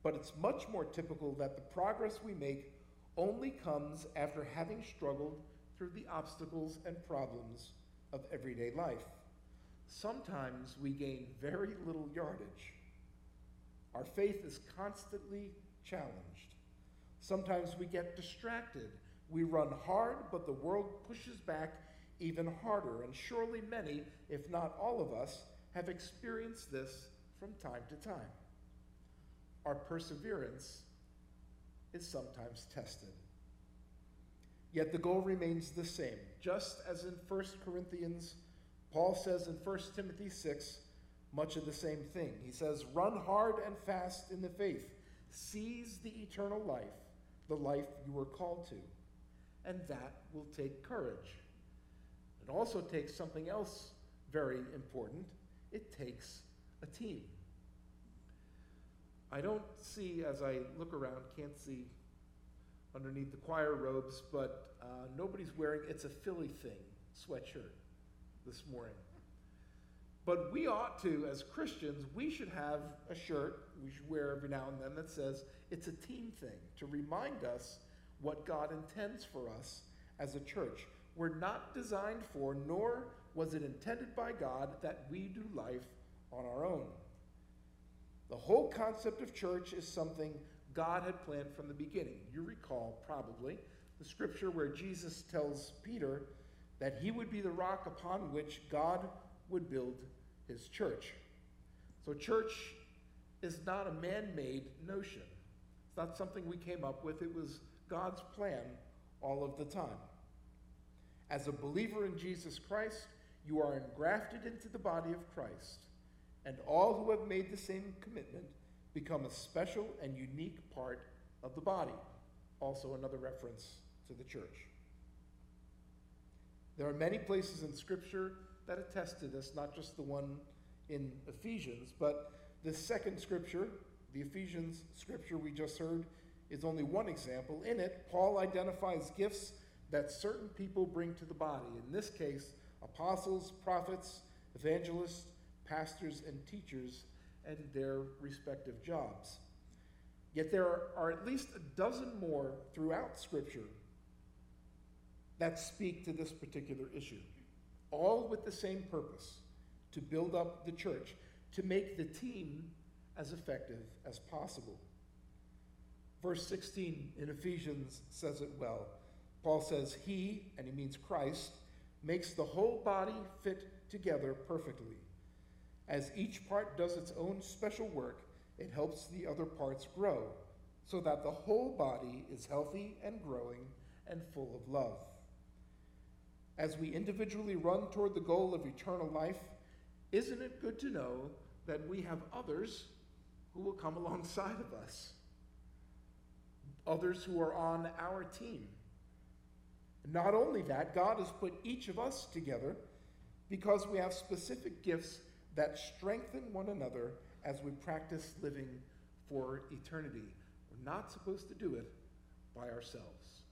But 0.03 0.15
it's 0.15 0.33
much 0.41 0.67
more 0.69 0.83
typical 0.83 1.33
that 1.35 1.55
the 1.55 1.61
progress 1.61 2.19
we 2.23 2.33
make 2.33 2.73
only 3.15 3.51
comes 3.51 4.05
after 4.15 4.45
having 4.53 4.83
struggled 4.83 5.39
through 5.77 5.91
the 5.95 6.05
obstacles 6.11 6.79
and 6.85 6.95
problems 7.07 7.71
of 8.11 8.21
everyday 8.31 8.71
life. 8.75 8.97
Sometimes 9.87 10.75
we 10.81 10.89
gain 10.89 11.27
very 11.41 11.71
little 11.85 12.09
yardage. 12.13 12.73
Our 13.95 14.03
faith 14.03 14.43
is 14.43 14.59
constantly 14.75 15.51
challenged. 15.85 16.55
Sometimes 17.19 17.75
we 17.79 17.85
get 17.85 18.15
distracted. 18.15 18.89
We 19.29 19.43
run 19.43 19.73
hard, 19.85 20.17
but 20.31 20.45
the 20.45 20.53
world 20.53 21.07
pushes 21.07 21.37
back 21.37 21.73
even 22.19 22.49
harder. 22.63 23.03
And 23.03 23.15
surely 23.15 23.61
many, 23.69 24.03
if 24.29 24.49
not 24.49 24.75
all 24.79 25.01
of 25.01 25.13
us, 25.13 25.43
have 25.75 25.89
experienced 25.89 26.71
this 26.71 27.07
from 27.39 27.49
time 27.61 27.81
to 27.89 27.95
time. 28.07 28.29
Our 29.65 29.75
perseverance 29.75 30.81
is 31.93 32.05
sometimes 32.05 32.67
tested. 32.73 33.13
Yet 34.73 34.91
the 34.91 34.97
goal 34.97 35.21
remains 35.21 35.71
the 35.71 35.85
same. 35.85 36.17
Just 36.41 36.81
as 36.89 37.03
in 37.03 37.13
1 37.27 37.45
Corinthians, 37.63 38.35
Paul 38.91 39.15
says 39.15 39.47
in 39.47 39.53
1 39.63 39.79
Timothy 39.95 40.29
6, 40.29 40.79
much 41.31 41.55
of 41.55 41.65
the 41.65 41.73
same 41.73 41.99
thing. 42.13 42.33
He 42.43 42.51
says, 42.51 42.85
Run 42.93 43.21
hard 43.25 43.55
and 43.65 43.75
fast 43.85 44.31
in 44.31 44.41
the 44.41 44.49
faith, 44.49 44.89
seize 45.29 45.99
the 46.03 46.09
eternal 46.09 46.61
life, 46.63 46.83
the 47.47 47.55
life 47.55 47.85
you 48.05 48.13
were 48.13 48.25
called 48.25 48.67
to. 48.69 48.75
And 49.65 49.79
that 49.87 50.21
will 50.33 50.47
take 50.55 50.83
courage. 50.83 51.37
It 52.41 52.51
also 52.51 52.81
takes 52.81 53.15
something 53.15 53.47
else 53.49 53.91
very 54.31 54.59
important 54.73 55.25
it 55.73 55.91
takes 55.91 56.41
a 56.81 56.85
team. 56.85 57.21
I 59.33 59.41
don't 59.41 59.63
see, 59.81 60.23
as 60.29 60.43
I 60.43 60.59
look 60.77 60.93
around, 60.93 61.23
can't 61.35 61.57
see 61.57 61.87
underneath 62.95 63.31
the 63.31 63.37
choir 63.37 63.73
robes, 63.73 64.21
but 64.31 64.75
uh, 64.79 65.07
nobody's 65.17 65.51
wearing 65.57 65.81
It's 65.89 66.05
a 66.05 66.09
Philly 66.09 66.51
Thing 66.61 66.71
sweatshirt 67.17 67.73
this 68.45 68.61
morning. 68.71 68.93
But 70.23 70.53
we 70.53 70.67
ought 70.67 71.01
to, 71.01 71.27
as 71.31 71.41
Christians, 71.41 72.05
we 72.13 72.29
should 72.29 72.49
have 72.49 72.81
a 73.09 73.15
shirt 73.15 73.69
we 73.83 73.89
should 73.89 74.07
wear 74.07 74.35
every 74.37 74.49
now 74.49 74.65
and 74.69 74.79
then 74.79 74.95
that 74.95 75.09
says 75.09 75.45
it's 75.71 75.87
a 75.87 75.91
team 75.93 76.31
thing 76.39 76.59
to 76.77 76.85
remind 76.85 77.43
us 77.43 77.79
what 78.21 78.45
God 78.45 78.69
intends 78.71 79.25
for 79.25 79.49
us 79.59 79.81
as 80.19 80.35
a 80.35 80.39
church. 80.41 80.85
We're 81.15 81.35
not 81.35 81.73
designed 81.73 82.23
for, 82.31 82.55
nor 82.67 83.07
was 83.33 83.55
it 83.55 83.63
intended 83.63 84.15
by 84.15 84.31
God 84.33 84.75
that 84.83 85.05
we 85.09 85.21
do 85.21 85.43
life 85.55 85.81
on 86.31 86.45
our 86.45 86.65
own. 86.65 86.85
The 88.33 88.39
whole 88.39 88.67
concept 88.67 89.21
of 89.21 89.31
church 89.31 89.73
is 89.73 89.87
something 89.87 90.33
God 90.73 91.03
had 91.03 91.23
planned 91.23 91.53
from 91.55 91.67
the 91.67 91.73
beginning. 91.75 92.17
You 92.33 92.41
recall, 92.41 92.99
probably, 93.05 93.59
the 93.99 94.05
scripture 94.05 94.49
where 94.49 94.69
Jesus 94.69 95.23
tells 95.31 95.73
Peter 95.83 96.23
that 96.79 96.97
he 96.99 97.11
would 97.11 97.29
be 97.29 97.41
the 97.41 97.51
rock 97.51 97.85
upon 97.85 98.33
which 98.33 98.59
God 98.71 99.07
would 99.49 99.69
build 99.69 99.99
his 100.47 100.67
church. 100.67 101.13
So, 102.03 102.15
church 102.15 102.53
is 103.43 103.59
not 103.67 103.85
a 103.85 103.93
man 104.01 104.29
made 104.35 104.63
notion, 104.87 105.21
it's 105.87 105.95
not 105.95 106.17
something 106.17 106.43
we 106.47 106.57
came 106.57 106.83
up 106.83 107.05
with. 107.05 107.21
It 107.21 107.35
was 107.35 107.59
God's 107.87 108.23
plan 108.35 108.63
all 109.21 109.43
of 109.43 109.59
the 109.59 109.65
time. 109.65 110.01
As 111.29 111.47
a 111.47 111.51
believer 111.51 112.07
in 112.07 112.17
Jesus 112.17 112.57
Christ, 112.57 113.05
you 113.47 113.61
are 113.61 113.75
engrafted 113.75 114.47
into 114.47 114.69
the 114.69 114.79
body 114.79 115.11
of 115.11 115.19
Christ, 115.35 115.81
and 116.45 116.57
all 116.67 116.93
who 116.93 117.11
have 117.11 117.27
made 117.27 117.51
the 117.51 117.57
same 117.57 117.93
commitment 118.01 118.45
become 118.93 119.25
a 119.25 119.29
special 119.29 119.87
and 120.01 120.17
unique 120.17 120.57
part 120.73 121.07
of 121.43 121.55
the 121.55 121.61
body. 121.61 121.93
Also, 122.59 122.95
another 122.95 123.17
reference 123.17 123.77
to 124.07 124.13
the 124.13 124.23
church. 124.23 124.67
There 126.77 126.87
are 126.87 126.93
many 126.93 127.17
places 127.17 127.63
in 127.63 127.73
Scripture 127.73 128.33
that 128.67 128.79
attest 128.79 129.19
to 129.19 129.27
this, 129.27 129.53
not 129.55 129.75
just 129.75 129.95
the 129.95 130.01
one 130.01 130.37
in 130.89 131.11
Ephesians, 131.27 131.93
but 131.97 132.31
the 132.63 132.73
second 132.73 133.19
scripture, 133.19 133.67
the 134.13 134.21
Ephesians 134.21 134.83
scripture 134.95 135.37
we 135.37 135.51
just 135.51 135.77
heard, 135.77 136.05
is 136.49 136.63
only 136.63 136.83
one 136.83 137.09
example. 137.09 137.61
In 137.69 137.79
it, 137.79 138.05
Paul 138.11 138.37
identifies 138.37 139.11
gifts 139.17 139.53
that 139.91 140.11
certain 140.11 140.47
people 140.49 140.85
bring 140.85 141.13
to 141.15 141.25
the 141.25 141.33
body. 141.33 141.65
In 141.85 141.91
this 141.91 142.09
case, 142.09 142.53
apostles, 142.81 143.51
prophets, 143.63 144.21
evangelists, 144.55 145.25
pastors, 145.67 146.21
and 146.27 146.39
teachers, 146.47 147.05
and 147.45 147.57
their 147.73 148.01
respective 148.19 148.83
jobs. 148.83 149.37
Yet 150.33 150.51
there 150.51 150.65
are, 150.97 151.11
at 151.11 151.25
least 151.25 151.49
a 151.55 151.59
dozen 151.77 152.19
more 152.19 152.53
throughout 152.73 153.19
Scripture 153.19 153.67
that 155.39 155.59
speak 155.59 156.05
to 156.05 156.13
this 156.13 156.31
particular 156.31 156.89
issue 156.95 157.19
all 157.93 158.27
with 158.27 158.43
the 158.43 158.51
same 158.51 158.83
purpose 158.89 159.39
to 159.91 160.01
build 160.01 160.33
up 160.33 160.65
the 160.65 160.71
church, 160.71 161.15
to 161.53 161.63
make 161.63 161.95
the 161.95 162.03
team 162.03 162.63
as 163.17 163.31
effective 163.31 163.85
as 164.07 164.17
possible. 164.17 164.79
Verse 166.21 166.45
16 166.47 167.13
in 167.19 167.29
Ephesians 167.29 168.01
says 168.09 168.41
it 168.41 168.49
well. 168.59 168.87
Paul 169.43 169.61
says, 169.61 169.95
He, 170.05 170.47
and 170.57 170.65
he 170.65 170.73
means 170.73 170.97
Christ, 170.97 171.51
makes 172.03 172.33
the 172.33 172.43
whole 172.43 172.81
body 172.83 173.13
fit 173.43 173.67
together 173.89 174.33
perfectly. 174.33 174.97
As 175.87 176.11
each 176.15 176.47
part 176.47 176.77
does 176.77 176.97
its 176.97 177.13
own 177.17 177.41
special 177.41 177.87
work, 177.89 178.27
it 178.57 178.71
helps 178.73 179.07
the 179.07 179.27
other 179.27 179.45
parts 179.45 179.87
grow, 179.95 180.27
so 180.85 180.99
that 181.01 181.23
the 181.23 181.31
whole 181.31 181.75
body 181.77 182.25
is 182.31 182.45
healthy 182.45 182.97
and 183.03 183.21
growing 183.21 183.65
and 184.07 184.21
full 184.33 184.55
of 184.55 184.71
love. 184.71 184.97
As 186.57 186.77
we 186.77 186.93
individually 186.93 187.55
run 187.55 187.87
toward 187.91 188.13
the 188.13 188.21
goal 188.21 188.53
of 188.53 188.65
eternal 188.65 189.09
life, 189.13 189.37
isn't 190.11 190.41
it 190.41 190.61
good 190.61 190.79
to 190.79 190.89
know 190.89 191.31
that 191.65 191.87
we 191.87 192.01
have 192.01 192.19
others 192.31 192.85
who 193.53 193.61
will 193.61 193.73
come 193.73 193.97
alongside 193.97 194.59
of 194.59 194.73
us? 194.83 195.13
Others 196.85 197.23
who 197.23 197.41
are 197.41 197.55
on 197.55 197.89
our 197.99 198.23
team. 198.23 198.67
Not 200.11 200.33
only 200.33 200.61
that, 200.63 200.93
God 200.93 201.17
has 201.19 201.31
put 201.39 201.53
each 201.63 201.87
of 201.87 201.97
us 201.97 202.25
together 202.25 202.75
because 203.49 203.87
we 203.87 203.97
have 203.97 204.13
specific 204.13 204.83
gifts 204.83 205.19
that 205.55 205.77
strengthen 205.77 206.41
one 206.51 206.69
another 206.69 207.11
as 207.45 207.61
we 207.61 207.71
practice 207.71 208.33
living 208.41 208.69
for 209.29 209.63
eternity. 209.71 210.23
We're 210.71 210.91
not 210.91 211.11
supposed 211.11 211.47
to 211.49 211.55
do 211.55 211.75
it 211.75 211.91
by 212.55 212.69
ourselves. 212.69 213.43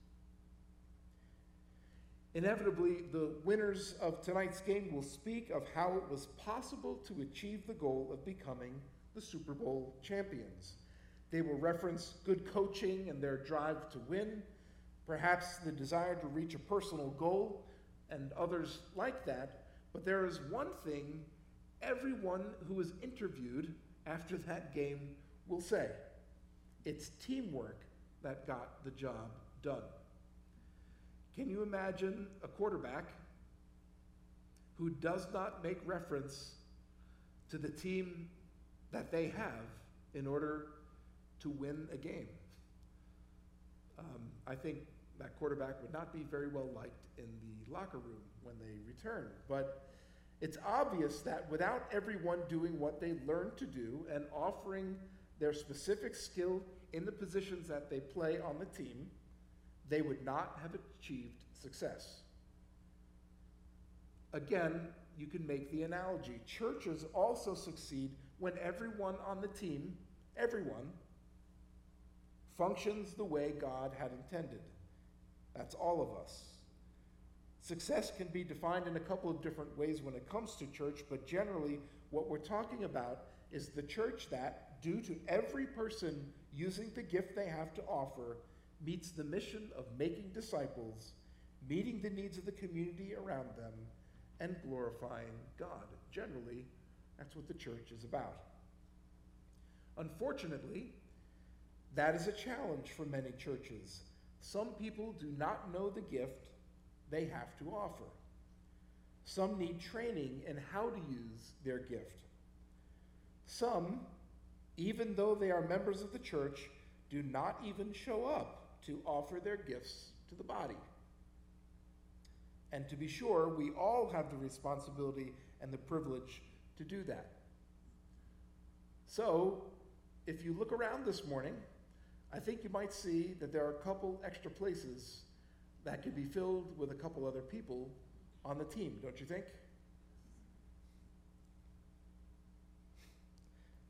Inevitably, 2.33 3.03
the 3.11 3.33
winners 3.43 3.95
of 4.01 4.21
tonight's 4.21 4.61
game 4.61 4.93
will 4.93 5.03
speak 5.03 5.49
of 5.49 5.63
how 5.75 5.97
it 5.97 6.09
was 6.09 6.27
possible 6.37 6.95
to 7.05 7.21
achieve 7.21 7.67
the 7.67 7.73
goal 7.73 8.09
of 8.13 8.23
becoming 8.25 8.73
the 9.13 9.21
Super 9.21 9.53
Bowl 9.53 9.95
champions. 10.01 10.75
They 11.29 11.41
will 11.41 11.57
reference 11.57 12.15
good 12.25 12.51
coaching 12.53 13.09
and 13.09 13.21
their 13.21 13.37
drive 13.37 13.89
to 13.91 13.99
win, 14.07 14.43
perhaps 15.05 15.57
the 15.57 15.71
desire 15.71 16.15
to 16.15 16.27
reach 16.27 16.55
a 16.55 16.59
personal 16.59 17.09
goal, 17.11 17.65
and 18.09 18.31
others 18.33 18.79
like 18.95 19.25
that. 19.25 19.63
But 19.91 20.05
there 20.05 20.25
is 20.25 20.39
one 20.49 20.69
thing 20.85 21.19
everyone 21.81 22.45
who 22.67 22.79
is 22.79 22.93
interviewed 23.01 23.73
after 24.07 24.37
that 24.37 24.73
game 24.73 25.15
will 25.47 25.61
say 25.61 25.87
it's 26.85 27.09
teamwork 27.25 27.81
that 28.23 28.47
got 28.47 28.83
the 28.83 28.91
job 28.91 29.31
done. 29.61 29.83
Can 31.35 31.49
you 31.49 31.63
imagine 31.63 32.27
a 32.43 32.47
quarterback 32.47 33.05
who 34.77 34.89
does 34.89 35.27
not 35.33 35.63
make 35.63 35.77
reference 35.85 36.55
to 37.51 37.57
the 37.57 37.69
team 37.69 38.27
that 38.91 39.11
they 39.11 39.27
have 39.27 39.65
in 40.13 40.25
order 40.25 40.67
to 41.41 41.49
win 41.49 41.87
a 41.93 41.97
game. 41.97 42.27
Um, 43.99 44.21
I 44.47 44.55
think 44.55 44.79
that 45.19 45.37
quarterback 45.37 45.81
would 45.81 45.93
not 45.93 46.11
be 46.11 46.23
very 46.29 46.47
well 46.47 46.69
liked 46.75 47.05
in 47.17 47.25
the 47.25 47.73
locker 47.73 47.99
room 47.99 48.21
when 48.41 48.55
they 48.59 48.79
return. 48.87 49.27
But 49.47 49.87
it's 50.41 50.57
obvious 50.65 51.21
that 51.21 51.49
without 51.51 51.87
everyone 51.91 52.39
doing 52.49 52.79
what 52.79 52.99
they 52.99 53.13
learned 53.27 53.55
to 53.57 53.65
do 53.65 54.05
and 54.11 54.25
offering 54.33 54.95
their 55.39 55.53
specific 55.53 56.15
skill 56.15 56.61
in 56.93 57.05
the 57.05 57.11
positions 57.11 57.67
that 57.67 57.89
they 57.89 57.99
play 57.99 58.39
on 58.39 58.57
the 58.59 58.65
team, 58.65 59.07
they 59.87 60.01
would 60.01 60.25
not 60.25 60.57
have 60.61 60.71
achieved 60.99 61.43
success. 61.53 62.21
Again, 64.33 64.87
you 65.17 65.27
can 65.27 65.45
make 65.45 65.71
the 65.71 65.83
analogy. 65.83 66.39
Churches 66.47 67.05
also 67.13 67.53
succeed 67.53 68.11
when 68.39 68.53
everyone 68.59 69.15
on 69.27 69.41
the 69.41 69.47
team, 69.47 69.95
everyone, 70.37 70.91
functions 72.57 73.13
the 73.13 73.23
way 73.23 73.53
God 73.59 73.91
had 73.97 74.11
intended. 74.11 74.61
That's 75.55 75.75
all 75.75 76.01
of 76.01 76.23
us. 76.23 76.43
Success 77.61 78.11
can 78.17 78.27
be 78.27 78.43
defined 78.43 78.87
in 78.87 78.95
a 78.95 78.99
couple 78.99 79.29
of 79.29 79.41
different 79.41 79.77
ways 79.77 80.01
when 80.01 80.15
it 80.15 80.27
comes 80.27 80.55
to 80.55 80.65
church, 80.67 81.03
but 81.09 81.27
generally, 81.27 81.79
what 82.09 82.27
we're 82.27 82.39
talking 82.39 82.83
about 82.85 83.25
is 83.51 83.69
the 83.69 83.83
church 83.83 84.29
that, 84.31 84.81
due 84.81 84.99
to 85.01 85.15
every 85.27 85.67
person 85.67 86.25
using 86.55 86.91
the 86.95 87.03
gift 87.03 87.35
they 87.35 87.45
have 87.45 87.73
to 87.75 87.83
offer, 87.83 88.37
meets 88.83 89.11
the 89.11 89.23
mission 89.23 89.69
of 89.77 89.85
making 89.99 90.31
disciples, 90.33 91.13
meeting 91.69 92.01
the 92.01 92.09
needs 92.09 92.39
of 92.39 92.45
the 92.45 92.51
community 92.51 93.13
around 93.15 93.49
them, 93.55 93.73
and 94.39 94.55
glorifying 94.63 95.37
God. 95.59 95.85
Generally, 96.11 96.65
that's 97.19 97.35
what 97.35 97.47
the 97.47 97.53
church 97.53 97.91
is 97.95 98.03
about. 98.03 98.41
Unfortunately, 99.97 100.93
that 101.93 102.15
is 102.15 102.27
a 102.27 102.31
challenge 102.31 102.89
for 102.97 103.05
many 103.05 103.31
churches. 103.37 104.01
Some 104.39 104.69
people 104.69 105.13
do 105.19 105.31
not 105.37 105.71
know 105.71 105.91
the 105.91 106.01
gift 106.01 106.47
they 107.11 107.25
have 107.25 107.55
to 107.59 107.75
offer. 107.75 108.05
Some 109.25 109.59
need 109.59 109.79
training 109.79 110.41
in 110.47 110.57
how 110.73 110.89
to 110.89 110.97
use 110.97 111.51
their 111.63 111.79
gift. 111.79 112.25
Some, 113.45 113.99
even 114.77 115.15
though 115.15 115.35
they 115.35 115.51
are 115.51 115.67
members 115.67 116.01
of 116.01 116.11
the 116.11 116.19
church, 116.19 116.69
do 117.09 117.21
not 117.21 117.61
even 117.63 117.93
show 117.93 118.25
up 118.25 118.79
to 118.85 118.99
offer 119.05 119.39
their 119.43 119.57
gifts 119.57 120.11
to 120.29 120.35
the 120.35 120.43
body. 120.43 120.77
And 122.71 122.87
to 122.89 122.95
be 122.95 123.07
sure, 123.07 123.49
we 123.49 123.71
all 123.71 124.09
have 124.11 124.31
the 124.31 124.37
responsibility 124.37 125.33
and 125.61 125.71
the 125.71 125.77
privilege 125.77 126.41
to 126.77 126.83
do 126.83 127.03
that. 127.03 127.27
So, 129.05 129.65
if 130.25 130.45
you 130.45 130.55
look 130.57 130.71
around 130.71 131.05
this 131.05 131.27
morning, 131.27 131.55
I 132.33 132.39
think 132.39 132.63
you 132.63 132.69
might 132.69 132.93
see 132.93 133.35
that 133.41 133.51
there 133.51 133.65
are 133.65 133.71
a 133.71 133.83
couple 133.83 134.21
extra 134.25 134.49
places 134.49 135.23
that 135.83 136.03
could 136.03 136.15
be 136.15 136.25
filled 136.25 136.77
with 136.77 136.91
a 136.91 136.95
couple 136.95 137.27
other 137.27 137.41
people 137.41 137.89
on 138.45 138.57
the 138.57 138.65
team, 138.65 138.97
don't 139.01 139.19
you 139.19 139.25
think? 139.25 139.45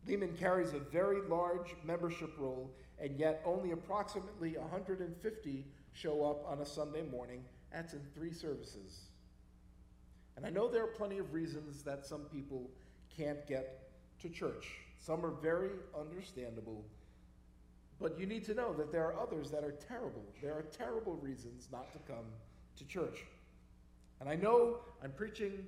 Lehman 0.07 0.35
carries 0.35 0.73
a 0.73 0.79
very 0.79 1.21
large 1.27 1.75
membership 1.83 2.31
roll, 2.37 2.71
and 2.99 3.19
yet 3.19 3.41
only 3.45 3.71
approximately 3.71 4.57
150 4.57 5.65
show 5.93 6.25
up 6.25 6.45
on 6.47 6.59
a 6.59 6.65
Sunday 6.65 7.03
morning. 7.03 7.43
That's 7.71 7.93
in 7.93 8.01
three 8.13 8.33
services. 8.33 9.01
And 10.35 10.45
I 10.45 10.49
know 10.49 10.67
there 10.67 10.83
are 10.83 10.87
plenty 10.87 11.19
of 11.19 11.33
reasons 11.33 11.83
that 11.83 12.05
some 12.05 12.21
people 12.21 12.69
can't 13.15 13.45
get 13.47 13.89
to 14.21 14.29
church. 14.29 14.67
Some 14.99 15.25
are 15.25 15.31
very 15.31 15.71
understandable. 15.97 16.85
But 18.01 18.19
you 18.19 18.25
need 18.25 18.43
to 18.45 18.55
know 18.55 18.73
that 18.73 18.91
there 18.91 19.05
are 19.05 19.19
others 19.19 19.51
that 19.51 19.63
are 19.63 19.73
terrible. 19.73 20.23
There 20.41 20.53
are 20.53 20.63
terrible 20.63 21.13
reasons 21.17 21.67
not 21.71 21.93
to 21.93 21.99
come 22.11 22.25
to 22.77 22.85
church. 22.85 23.19
And 24.19 24.27
I 24.27 24.35
know 24.35 24.77
I'm 25.03 25.11
preaching 25.11 25.65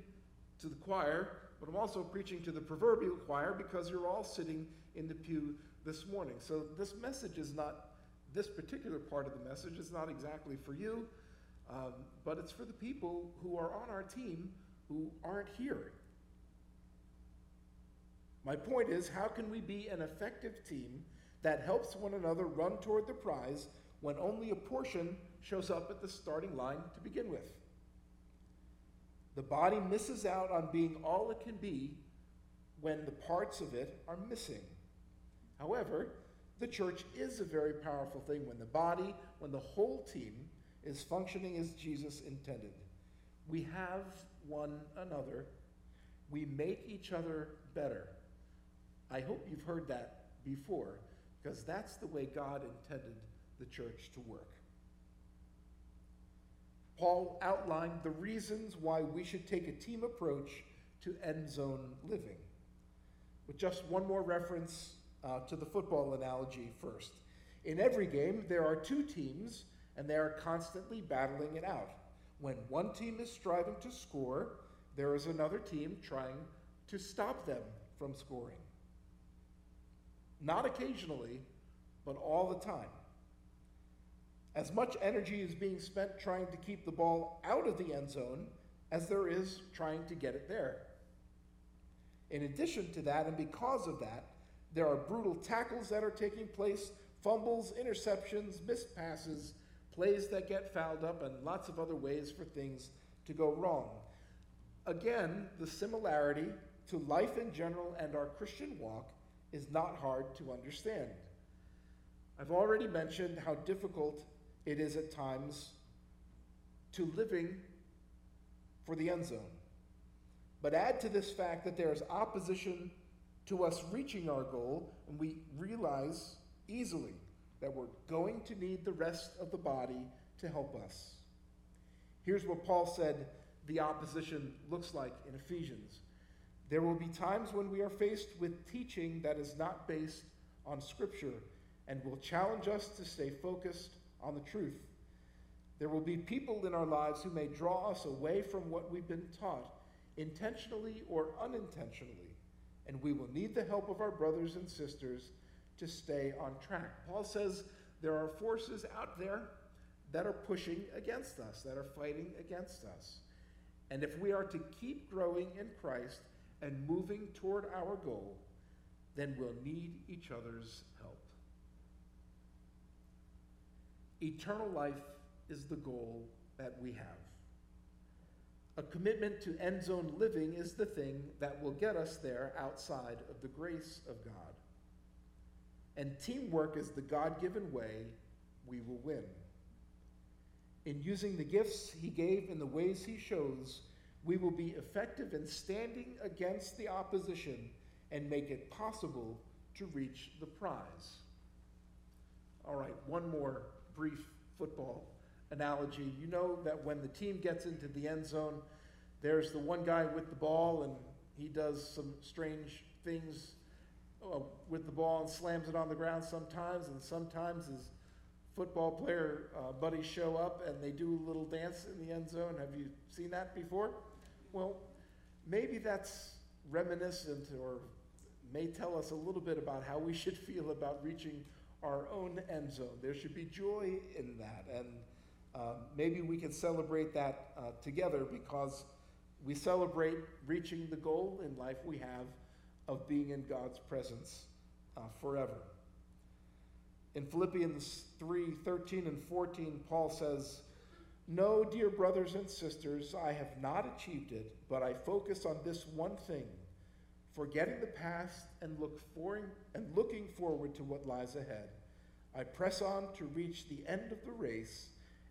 to 0.62 0.68
the 0.68 0.76
choir, 0.76 1.38
but 1.60 1.70
I'm 1.70 1.76
also 1.76 2.02
preaching 2.02 2.42
to 2.44 2.52
the 2.52 2.60
proverbial 2.60 3.18
choir 3.28 3.54
because 3.56 3.90
you're 3.90 4.08
all 4.08 4.24
sitting 4.24 4.66
in 4.96 5.08
the 5.08 5.14
pew 5.14 5.56
this 5.86 6.08
morning. 6.08 6.36
So 6.40 6.64
this 6.78 6.96
message 7.02 7.38
is 7.38 7.54
not, 7.54 7.90
this 8.34 8.48
particular 8.48 8.98
part 8.98 9.28
of 9.28 9.34
the 9.34 9.48
message 9.48 9.78
is 9.78 9.92
not 9.92 10.10
exactly 10.10 10.58
for 10.66 10.74
you, 10.74 11.06
um, 11.70 11.94
but 12.26 12.40
it's 12.40 12.52
for 12.52 12.66
the 12.66 12.74
people 12.74 13.30
who 13.44 13.58
are 13.58 13.74
on 13.76 13.90
our 13.90 14.04
team 14.04 14.50
who 14.88 15.12
aren't 15.24 15.50
here. 15.58 15.92
My 18.44 18.56
point 18.56 18.90
is, 18.90 19.08
how 19.08 19.28
can 19.28 19.50
we 19.50 19.62
be 19.62 19.88
an 19.88 20.02
effective 20.02 20.54
team 20.68 21.04
that 21.44 21.64
helps 21.64 21.96
one 21.96 22.14
another 22.14 22.46
run 22.46 22.78
toward 22.78 23.08
the 23.08 23.14
prize 23.14 23.68
when 24.02 24.16
only 24.20 24.50
a 24.50 24.56
portion 24.56 25.16
shows 25.42 25.70
up 25.70 25.90
at 25.90 26.02
the 26.02 26.08
starting 26.08 26.58
line 26.58 26.78
to 26.96 27.02
begin 27.02 27.30
with? 27.30 27.52
The 29.36 29.42
body 29.42 29.80
misses 29.80 30.26
out 30.26 30.52
on 30.52 30.70
being 30.72 30.98
all 31.04 31.32
it 31.32 31.40
can 31.40 31.56
be 31.56 31.92
when 32.82 33.06
the 33.06 33.12
parts 33.12 33.62
of 33.62 33.74
it 33.74 34.02
are 34.08 34.18
missing. 34.30 34.62
However, 35.60 36.10
the 36.60 36.68
church 36.68 37.04
is 37.16 37.40
a 37.40 37.46
very 37.46 37.74
powerful 37.74 38.22
thing 38.22 38.46
when 38.46 38.60
the 38.60 38.66
body, 38.66 39.16
when 39.40 39.52
the 39.52 39.60
whole 39.60 40.08
team 40.12 40.34
is 40.84 41.02
functioning 41.02 41.58
as 41.58 41.72
Jesus 41.72 42.22
intended. 42.28 42.74
We 43.48 43.68
have 43.74 44.04
one 44.48 44.80
another, 44.98 45.46
we 46.30 46.46
make 46.46 46.84
each 46.88 47.12
other 47.12 47.50
better. 47.74 48.10
I 49.10 49.22
hope 49.22 49.48
you've 49.50 49.64
heard 49.64 49.88
that 49.88 50.26
before, 50.46 51.00
because 51.44 51.64
that's 51.64 51.98
the 51.98 52.08
way 52.08 52.30
God 52.34 52.62
intended 52.64 53.16
the 53.60 53.66
church 53.66 54.12
to 54.14 54.22
work. 54.22 54.48
Paul 56.98 57.38
outlined 57.42 58.00
the 58.04 58.12
reasons 58.12 58.78
why 58.78 59.02
we 59.02 59.24
should 59.24 59.48
take 59.48 59.68
a 59.68 59.74
team 59.74 60.04
approach 60.04 60.64
to 61.02 61.16
end 61.24 61.50
zone 61.50 61.82
living. 62.08 62.38
With 63.48 63.58
just 63.58 63.84
one 63.86 64.08
more 64.08 64.22
reference 64.22 64.94
uh, 65.24 65.40
to 65.42 65.56
the 65.56 65.66
football 65.66 66.14
analogy 66.14 66.72
first. 66.82 67.16
In 67.66 67.80
every 67.80 68.08
game, 68.08 68.46
there 68.48 68.66
are 68.66 68.76
two 68.76 69.04
teams, 69.04 69.66
and 69.98 70.10
they 70.10 70.16
are 70.16 70.38
constantly 70.42 71.02
battling 71.02 71.56
it 71.56 71.66
out. 71.66 71.90
When 72.40 72.56
one 72.70 72.94
team 72.94 73.18
is 73.20 73.32
striving 73.32 73.76
to 73.82 73.92
score, 73.92 74.60
there 74.96 75.16
is 75.16 75.26
another 75.26 75.60
team 75.60 75.98
trying 76.02 76.38
to 76.88 77.00
stop 77.00 77.46
them 77.46 77.62
from 77.98 78.16
scoring. 78.16 78.56
Not 80.46 80.66
occasionally, 80.66 81.42
but 82.06 82.18
all 82.18 82.48
the 82.48 82.60
time. 82.60 82.90
As 84.56 84.74
much 84.74 84.98
energy 85.02 85.42
is 85.42 85.56
being 85.56 85.80
spent 85.80 86.20
trying 86.20 86.48
to 86.48 86.58
keep 86.58 86.86
the 86.86 86.92
ball 86.92 87.42
out 87.44 87.68
of 87.68 87.78
the 87.78 87.94
end 87.94 88.12
zone 88.12 88.46
as 88.92 89.08
there 89.08 89.28
is 89.28 89.62
trying 89.74 90.06
to 90.06 90.16
get 90.16 90.36
it 90.36 90.48
there. 90.48 90.78
In 92.30 92.44
addition 92.44 92.92
to 92.94 93.02
that, 93.04 93.26
and 93.26 93.38
because 93.38 93.88
of 93.88 94.00
that, 94.00 94.26
there 94.74 94.88
are 94.88 94.96
brutal 94.96 95.36
tackles 95.36 95.90
that 95.90 96.04
are 96.04 96.12
taking 96.12 96.48
place, 96.48 96.92
fumbles, 97.24 97.74
interceptions, 97.82 98.66
missed 98.68 98.96
passes, 98.96 99.54
plays 99.92 100.28
that 100.28 100.50
get 100.50 100.74
fouled 100.74 101.04
up, 101.04 101.24
and 101.24 101.44
lots 101.44 101.70
of 101.70 101.80
other 101.80 101.96
ways 101.96 102.32
for 102.32 102.44
things 102.44 102.90
to 103.26 103.34
go 103.34 103.52
wrong. 103.54 103.90
Again, 104.86 105.48
the 105.60 105.68
similarity 105.68 106.48
to 106.90 106.98
life 107.08 107.38
in 107.38 107.54
general 107.54 107.96
and 108.00 108.16
our 108.16 108.26
Christian 108.26 108.78
walk 108.80 109.14
is 109.54 109.72
not 109.72 109.96
hard 110.02 110.36
to 110.36 110.52
understand. 110.52 111.10
I've 112.40 112.52
already 112.52 112.88
mentioned 112.88 113.40
how 113.46 113.56
difficult 113.56 114.26
it 114.66 114.80
is 114.80 114.98
at 114.98 115.12
times 115.12 115.70
to 116.94 117.12
living 117.16 117.56
for 118.86 118.96
the 118.96 119.10
end 119.10 119.26
zone. 119.26 119.40
But 120.62 120.74
add 120.74 121.00
to 121.02 121.10
this 121.10 121.32
fact 121.32 121.64
that 121.66 121.78
there 121.78 121.92
is 121.92 122.02
opposition 122.10 122.92
to 123.46 123.64
us 123.64 123.84
reaching 123.92 124.30
our 124.30 124.44
goal, 124.44 124.98
and 125.08 125.20
we 125.20 125.38
realize 125.58 126.36
easily 126.68 127.14
that 127.62 127.74
we're 127.74 127.88
going 128.10 128.42
to 128.42 128.56
need 128.56 128.84
the 128.86 128.92
rest 128.92 129.32
of 129.40 129.52
the 129.52 129.58
body 129.58 130.08
to 130.40 130.50
help 130.50 130.76
us. 130.84 131.16
Here's 132.26 132.46
what 132.46 132.66
Paul 132.66 132.86
said 132.86 133.28
the 133.68 133.80
opposition 133.80 134.54
looks 134.70 134.94
like 134.94 135.14
in 135.28 135.36
Ephesians. 135.36 136.00
There 136.74 136.82
will 136.82 136.96
be 136.96 137.06
times 137.06 137.54
when 137.54 137.70
we 137.70 137.82
are 137.82 137.90
faced 137.92 138.30
with 138.40 138.66
teaching 138.66 139.22
that 139.22 139.38
is 139.38 139.56
not 139.60 139.88
based 139.88 140.24
on 140.66 140.82
Scripture 140.82 141.36
and 141.88 142.04
will 142.04 142.18
challenge 142.18 142.68
us 142.68 142.88
to 142.98 143.06
stay 143.06 143.30
focused 143.30 143.92
on 144.24 144.34
the 144.34 144.40
truth. 144.40 144.82
There 145.78 145.88
will 145.88 146.02
be 146.02 146.18
people 146.18 146.66
in 146.66 146.74
our 146.74 146.88
lives 146.88 147.22
who 147.22 147.30
may 147.30 147.46
draw 147.46 147.92
us 147.92 148.06
away 148.06 148.42
from 148.42 148.72
what 148.72 148.92
we've 148.92 149.08
been 149.08 149.28
taught, 149.40 149.76
intentionally 150.18 151.04
or 151.08 151.36
unintentionally, 151.40 152.34
and 152.88 153.00
we 153.04 153.14
will 153.14 153.30
need 153.32 153.54
the 153.54 153.66
help 153.66 153.88
of 153.88 154.02
our 154.02 154.10
brothers 154.10 154.56
and 154.56 154.68
sisters 154.68 155.30
to 155.78 155.88
stay 155.88 156.34
on 156.40 156.54
track. 156.60 157.06
Paul 157.08 157.24
says 157.24 157.66
there 158.02 158.16
are 158.16 158.30
forces 158.40 158.84
out 159.00 159.20
there 159.20 159.44
that 160.12 160.26
are 160.26 160.34
pushing 160.34 160.82
against 160.98 161.40
us, 161.40 161.62
that 161.62 161.78
are 161.78 161.92
fighting 161.96 162.32
against 162.40 162.84
us. 162.84 163.20
And 163.92 164.04
if 164.04 164.18
we 164.18 164.32
are 164.32 164.46
to 164.46 164.60
keep 164.82 165.12
growing 165.12 165.50
in 165.60 165.68
Christ 165.80 166.22
and 166.64 166.88
moving 166.88 167.28
toward 167.34 167.66
our 167.76 167.98
goal, 167.98 168.38
then 169.16 169.36
we'll 169.38 169.54
need 169.64 169.92
each 170.08 170.32
other's 170.32 170.84
help. 171.02 171.20
Eternal 174.22 174.70
life 174.70 174.94
is 175.50 175.66
the 175.66 175.76
goal 175.76 176.26
that 176.58 176.74
we 176.82 176.94
have. 176.94 177.24
A 178.78 178.84
commitment 178.84 179.42
to 179.42 179.56
end 179.60 179.84
zone 179.84 180.14
living 180.18 180.56
is 180.56 180.74
the 180.74 180.86
thing 180.86 181.22
that 181.40 181.62
will 181.62 181.74
get 181.74 181.96
us 181.96 182.18
there 182.18 182.54
outside 182.58 183.18
of 183.30 183.42
the 183.42 183.50
grace 183.50 184.00
of 184.10 184.24
God. 184.24 184.34
And 185.98 186.20
teamwork 186.20 186.76
is 186.78 186.90
the 186.90 187.02
God 187.02 187.40
given 187.42 187.72
way 187.72 188.08
we 188.66 188.80
will 188.80 189.00
win. 189.04 189.24
In 190.86 191.02
using 191.04 191.38
the 191.38 191.44
gifts 191.44 191.94
He 192.02 192.08
gave 192.08 192.50
in 192.50 192.58
the 192.58 192.66
ways 192.66 193.06
He 193.06 193.18
shows, 193.18 193.82
we 194.26 194.38
will 194.38 194.52
be 194.52 194.76
effective 194.78 195.34
in 195.34 195.46
standing 195.46 196.16
against 196.24 196.78
the 196.78 196.88
opposition 196.88 197.70
and 198.12 198.30
make 198.30 198.52
it 198.52 198.70
possible 198.70 199.40
to 199.76 199.86
reach 199.88 200.32
the 200.40 200.46
prize. 200.46 201.18
All 202.66 202.76
right, 202.76 202.96
one 203.08 203.30
more 203.30 203.64
brief 203.96 204.20
football 204.58 205.08
analogy. 205.52 206.14
You 206.20 206.28
know 206.28 206.60
that 206.64 206.84
when 206.84 207.02
the 207.02 207.08
team 207.10 207.40
gets 207.42 207.66
into 207.66 207.88
the 207.88 208.08
end 208.08 208.26
zone, 208.26 208.56
there's 209.22 209.52
the 209.52 209.60
one 209.60 209.84
guy 209.84 210.06
with 210.06 210.30
the 210.30 210.36
ball, 210.36 210.84
and 210.84 210.94
he 211.36 211.48
does 211.48 211.86
some 211.88 212.14
strange 212.22 212.84
things 213.04 213.54
uh, 214.24 214.40
with 214.70 214.86
the 214.86 214.92
ball 214.92 215.22
and 215.22 215.30
slams 215.30 215.68
it 215.68 215.76
on 215.76 215.90
the 215.90 215.96
ground 215.96 216.24
sometimes, 216.24 216.88
and 216.88 217.02
sometimes 217.02 217.68
his 217.68 217.90
football 218.56 218.92
player 218.92 219.50
uh, 219.58 219.72
buddies 219.72 220.06
show 220.06 220.36
up 220.36 220.64
and 220.68 220.82
they 220.82 220.92
do 220.92 221.20
a 221.24 221.28
little 221.28 221.46
dance 221.46 221.86
in 221.86 222.06
the 222.06 222.14
end 222.14 222.30
zone. 222.30 222.56
Have 222.60 222.78
you 222.78 222.86
seen 223.10 223.30
that 223.32 223.56
before? 223.56 223.92
Well, 224.52 224.78
maybe 225.48 225.80
that's 225.80 226.36
reminiscent 226.70 227.48
or 227.60 227.80
may 228.54 228.68
tell 228.68 228.98
us 228.98 229.12
a 229.12 229.16
little 229.16 229.42
bit 229.42 229.58
about 229.58 229.84
how 229.88 229.98
we 229.98 230.14
should 230.22 230.38
feel 230.38 230.72
about 230.72 231.00
reaching 231.04 231.44
our 231.82 232.08
own 232.12 232.42
end 232.50 232.72
zone. 232.72 232.98
There 233.02 233.14
should 233.14 233.34
be 233.34 233.46
joy 233.46 233.96
in 234.18 234.38
that, 234.38 234.66
and 234.74 234.88
uh, 235.54 235.74
maybe 235.98 236.22
we 236.22 236.38
can 236.38 236.52
celebrate 236.52 237.14
that 237.14 237.50
uh, 237.58 237.62
together 237.82 238.26
because 238.32 238.86
we 239.46 239.54
celebrate 239.54 240.16
reaching 240.48 240.88
the 240.90 240.96
goal 240.96 241.42
in 241.46 241.58
life 241.58 241.78
we 241.86 241.98
have 241.98 242.26
of 242.88 243.08
being 243.08 243.32
in 243.32 243.44
God's 243.48 243.80
presence 243.80 244.46
uh, 244.96 245.02
forever. 245.20 245.58
In 247.16 247.26
Philippians 247.28 248.06
3 248.20 248.52
13 248.66 249.06
and 249.06 249.24
14, 249.26 249.82
Paul 249.88 250.10
says, 250.10 250.62
No, 251.28 251.64
dear 251.64 251.90
brothers 251.90 252.34
and 252.36 252.50
sisters, 252.50 253.14
I 253.14 253.34
have 253.34 253.62
not 253.62 253.88
achieved 253.96 254.32
it, 254.32 254.56
but 254.68 254.82
I 254.82 254.94
focus 254.94 255.46
on 255.46 255.58
this 255.64 255.86
one 255.96 256.16
thing, 256.28 256.46
forgetting 257.36 257.80
the 257.80 257.88
past 257.88 258.48
and, 258.62 258.80
look 258.80 259.00
for, 259.14 259.42
and 259.76 259.96
looking 259.96 260.28
forward 260.28 260.74
to 260.76 260.84
what 260.84 261.08
lies 261.08 261.36
ahead. 261.36 261.70
I 262.36 262.44
press 262.44 262.82
on 262.82 263.14
to 263.18 263.26
reach 263.26 263.70
the 263.70 263.84
end 263.88 264.12
of 264.12 264.26
the 264.26 264.32
race 264.32 264.88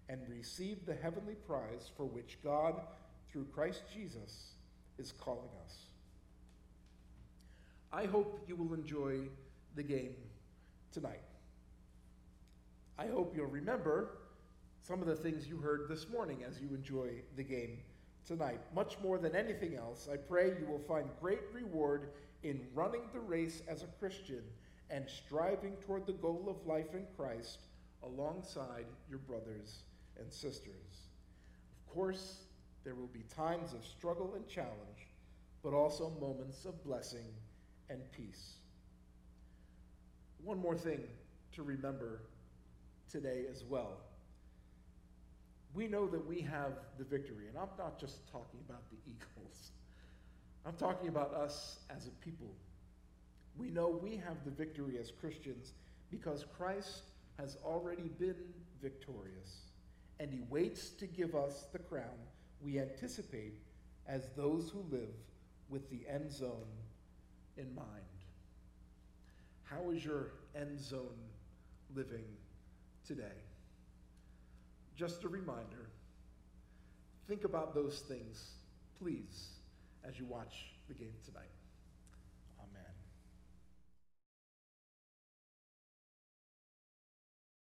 and 0.08 0.20
receive 0.28 0.86
the 0.86 0.94
heavenly 0.94 1.34
prize 1.34 1.90
for 1.96 2.04
which 2.04 2.38
God, 2.44 2.80
through 3.28 3.46
Christ 3.52 3.82
Jesus, 3.92 4.52
is 4.98 5.10
calling 5.10 5.50
us. 5.64 5.86
I 7.92 8.04
hope 8.06 8.44
you 8.46 8.54
will 8.54 8.72
enjoy 8.72 9.22
the 9.74 9.82
game 9.82 10.14
tonight. 10.92 11.22
I 12.98 13.06
hope 13.06 13.34
you'll 13.34 13.46
remember 13.46 14.18
some 14.82 15.00
of 15.00 15.06
the 15.06 15.16
things 15.16 15.48
you 15.48 15.56
heard 15.56 15.88
this 15.88 16.08
morning 16.08 16.44
as 16.46 16.60
you 16.60 16.68
enjoy 16.74 17.22
the 17.36 17.42
game 17.42 17.78
tonight. 18.26 18.60
Much 18.74 18.98
more 19.02 19.18
than 19.18 19.34
anything 19.34 19.76
else, 19.76 20.08
I 20.12 20.16
pray 20.16 20.52
you 20.58 20.66
will 20.66 20.78
find 20.78 21.08
great 21.20 21.40
reward 21.52 22.10
in 22.42 22.60
running 22.74 23.02
the 23.12 23.20
race 23.20 23.62
as 23.68 23.82
a 23.82 23.86
Christian 23.98 24.42
and 24.90 25.08
striving 25.08 25.76
toward 25.86 26.06
the 26.06 26.12
goal 26.12 26.46
of 26.48 26.66
life 26.66 26.94
in 26.94 27.06
Christ 27.16 27.58
alongside 28.02 28.84
your 29.08 29.20
brothers 29.20 29.84
and 30.18 30.30
sisters. 30.30 31.08
Of 31.86 31.94
course, 31.94 32.42
there 32.84 32.94
will 32.94 33.08
be 33.08 33.24
times 33.34 33.72
of 33.72 33.84
struggle 33.84 34.34
and 34.34 34.46
challenge, 34.48 35.08
but 35.62 35.72
also 35.72 36.12
moments 36.20 36.64
of 36.64 36.84
blessing 36.84 37.32
and 37.88 38.00
peace. 38.12 38.54
One 40.44 40.58
more 40.58 40.76
thing 40.76 41.00
to 41.52 41.62
remember 41.62 42.22
today 43.12 43.44
as 43.50 43.62
well. 43.62 43.98
We 45.74 45.86
know 45.86 46.06
that 46.08 46.26
we 46.26 46.40
have 46.40 46.72
the 46.98 47.04
victory, 47.04 47.46
and 47.48 47.58
I'm 47.58 47.68
not 47.78 48.00
just 48.00 48.26
talking 48.32 48.60
about 48.66 48.82
the 48.90 48.96
Eagles. 49.06 49.70
I'm 50.64 50.74
talking 50.74 51.08
about 51.08 51.34
us 51.34 51.80
as 51.94 52.06
a 52.06 52.10
people. 52.24 52.54
We 53.56 53.70
know 53.70 53.88
we 54.02 54.16
have 54.16 54.44
the 54.44 54.50
victory 54.50 54.98
as 54.98 55.10
Christians 55.10 55.74
because 56.10 56.46
Christ 56.56 57.02
has 57.38 57.58
already 57.64 58.10
been 58.18 58.36
victorious, 58.80 59.66
and 60.18 60.32
he 60.32 60.40
waits 60.48 60.90
to 60.90 61.06
give 61.06 61.34
us 61.34 61.66
the 61.72 61.78
crown 61.78 62.18
we 62.62 62.78
anticipate 62.78 63.58
as 64.06 64.28
those 64.36 64.70
who 64.70 64.84
live 64.90 65.14
with 65.68 65.90
the 65.90 66.00
end 66.08 66.30
zone 66.30 66.70
in 67.56 67.74
mind. 67.74 67.86
How 69.64 69.90
is 69.90 70.04
your 70.04 70.32
end 70.54 70.80
zone 70.80 71.18
living 71.94 72.24
today? 73.06 73.38
Just 74.96 75.24
a 75.24 75.28
reminder 75.28 75.88
think 77.28 77.44
about 77.44 77.74
those 77.74 78.00
things, 78.00 78.50
please, 79.00 79.52
as 80.04 80.18
you 80.18 80.26
watch 80.26 80.66
the 80.88 80.94
game 80.94 81.14
tonight. 81.24 81.48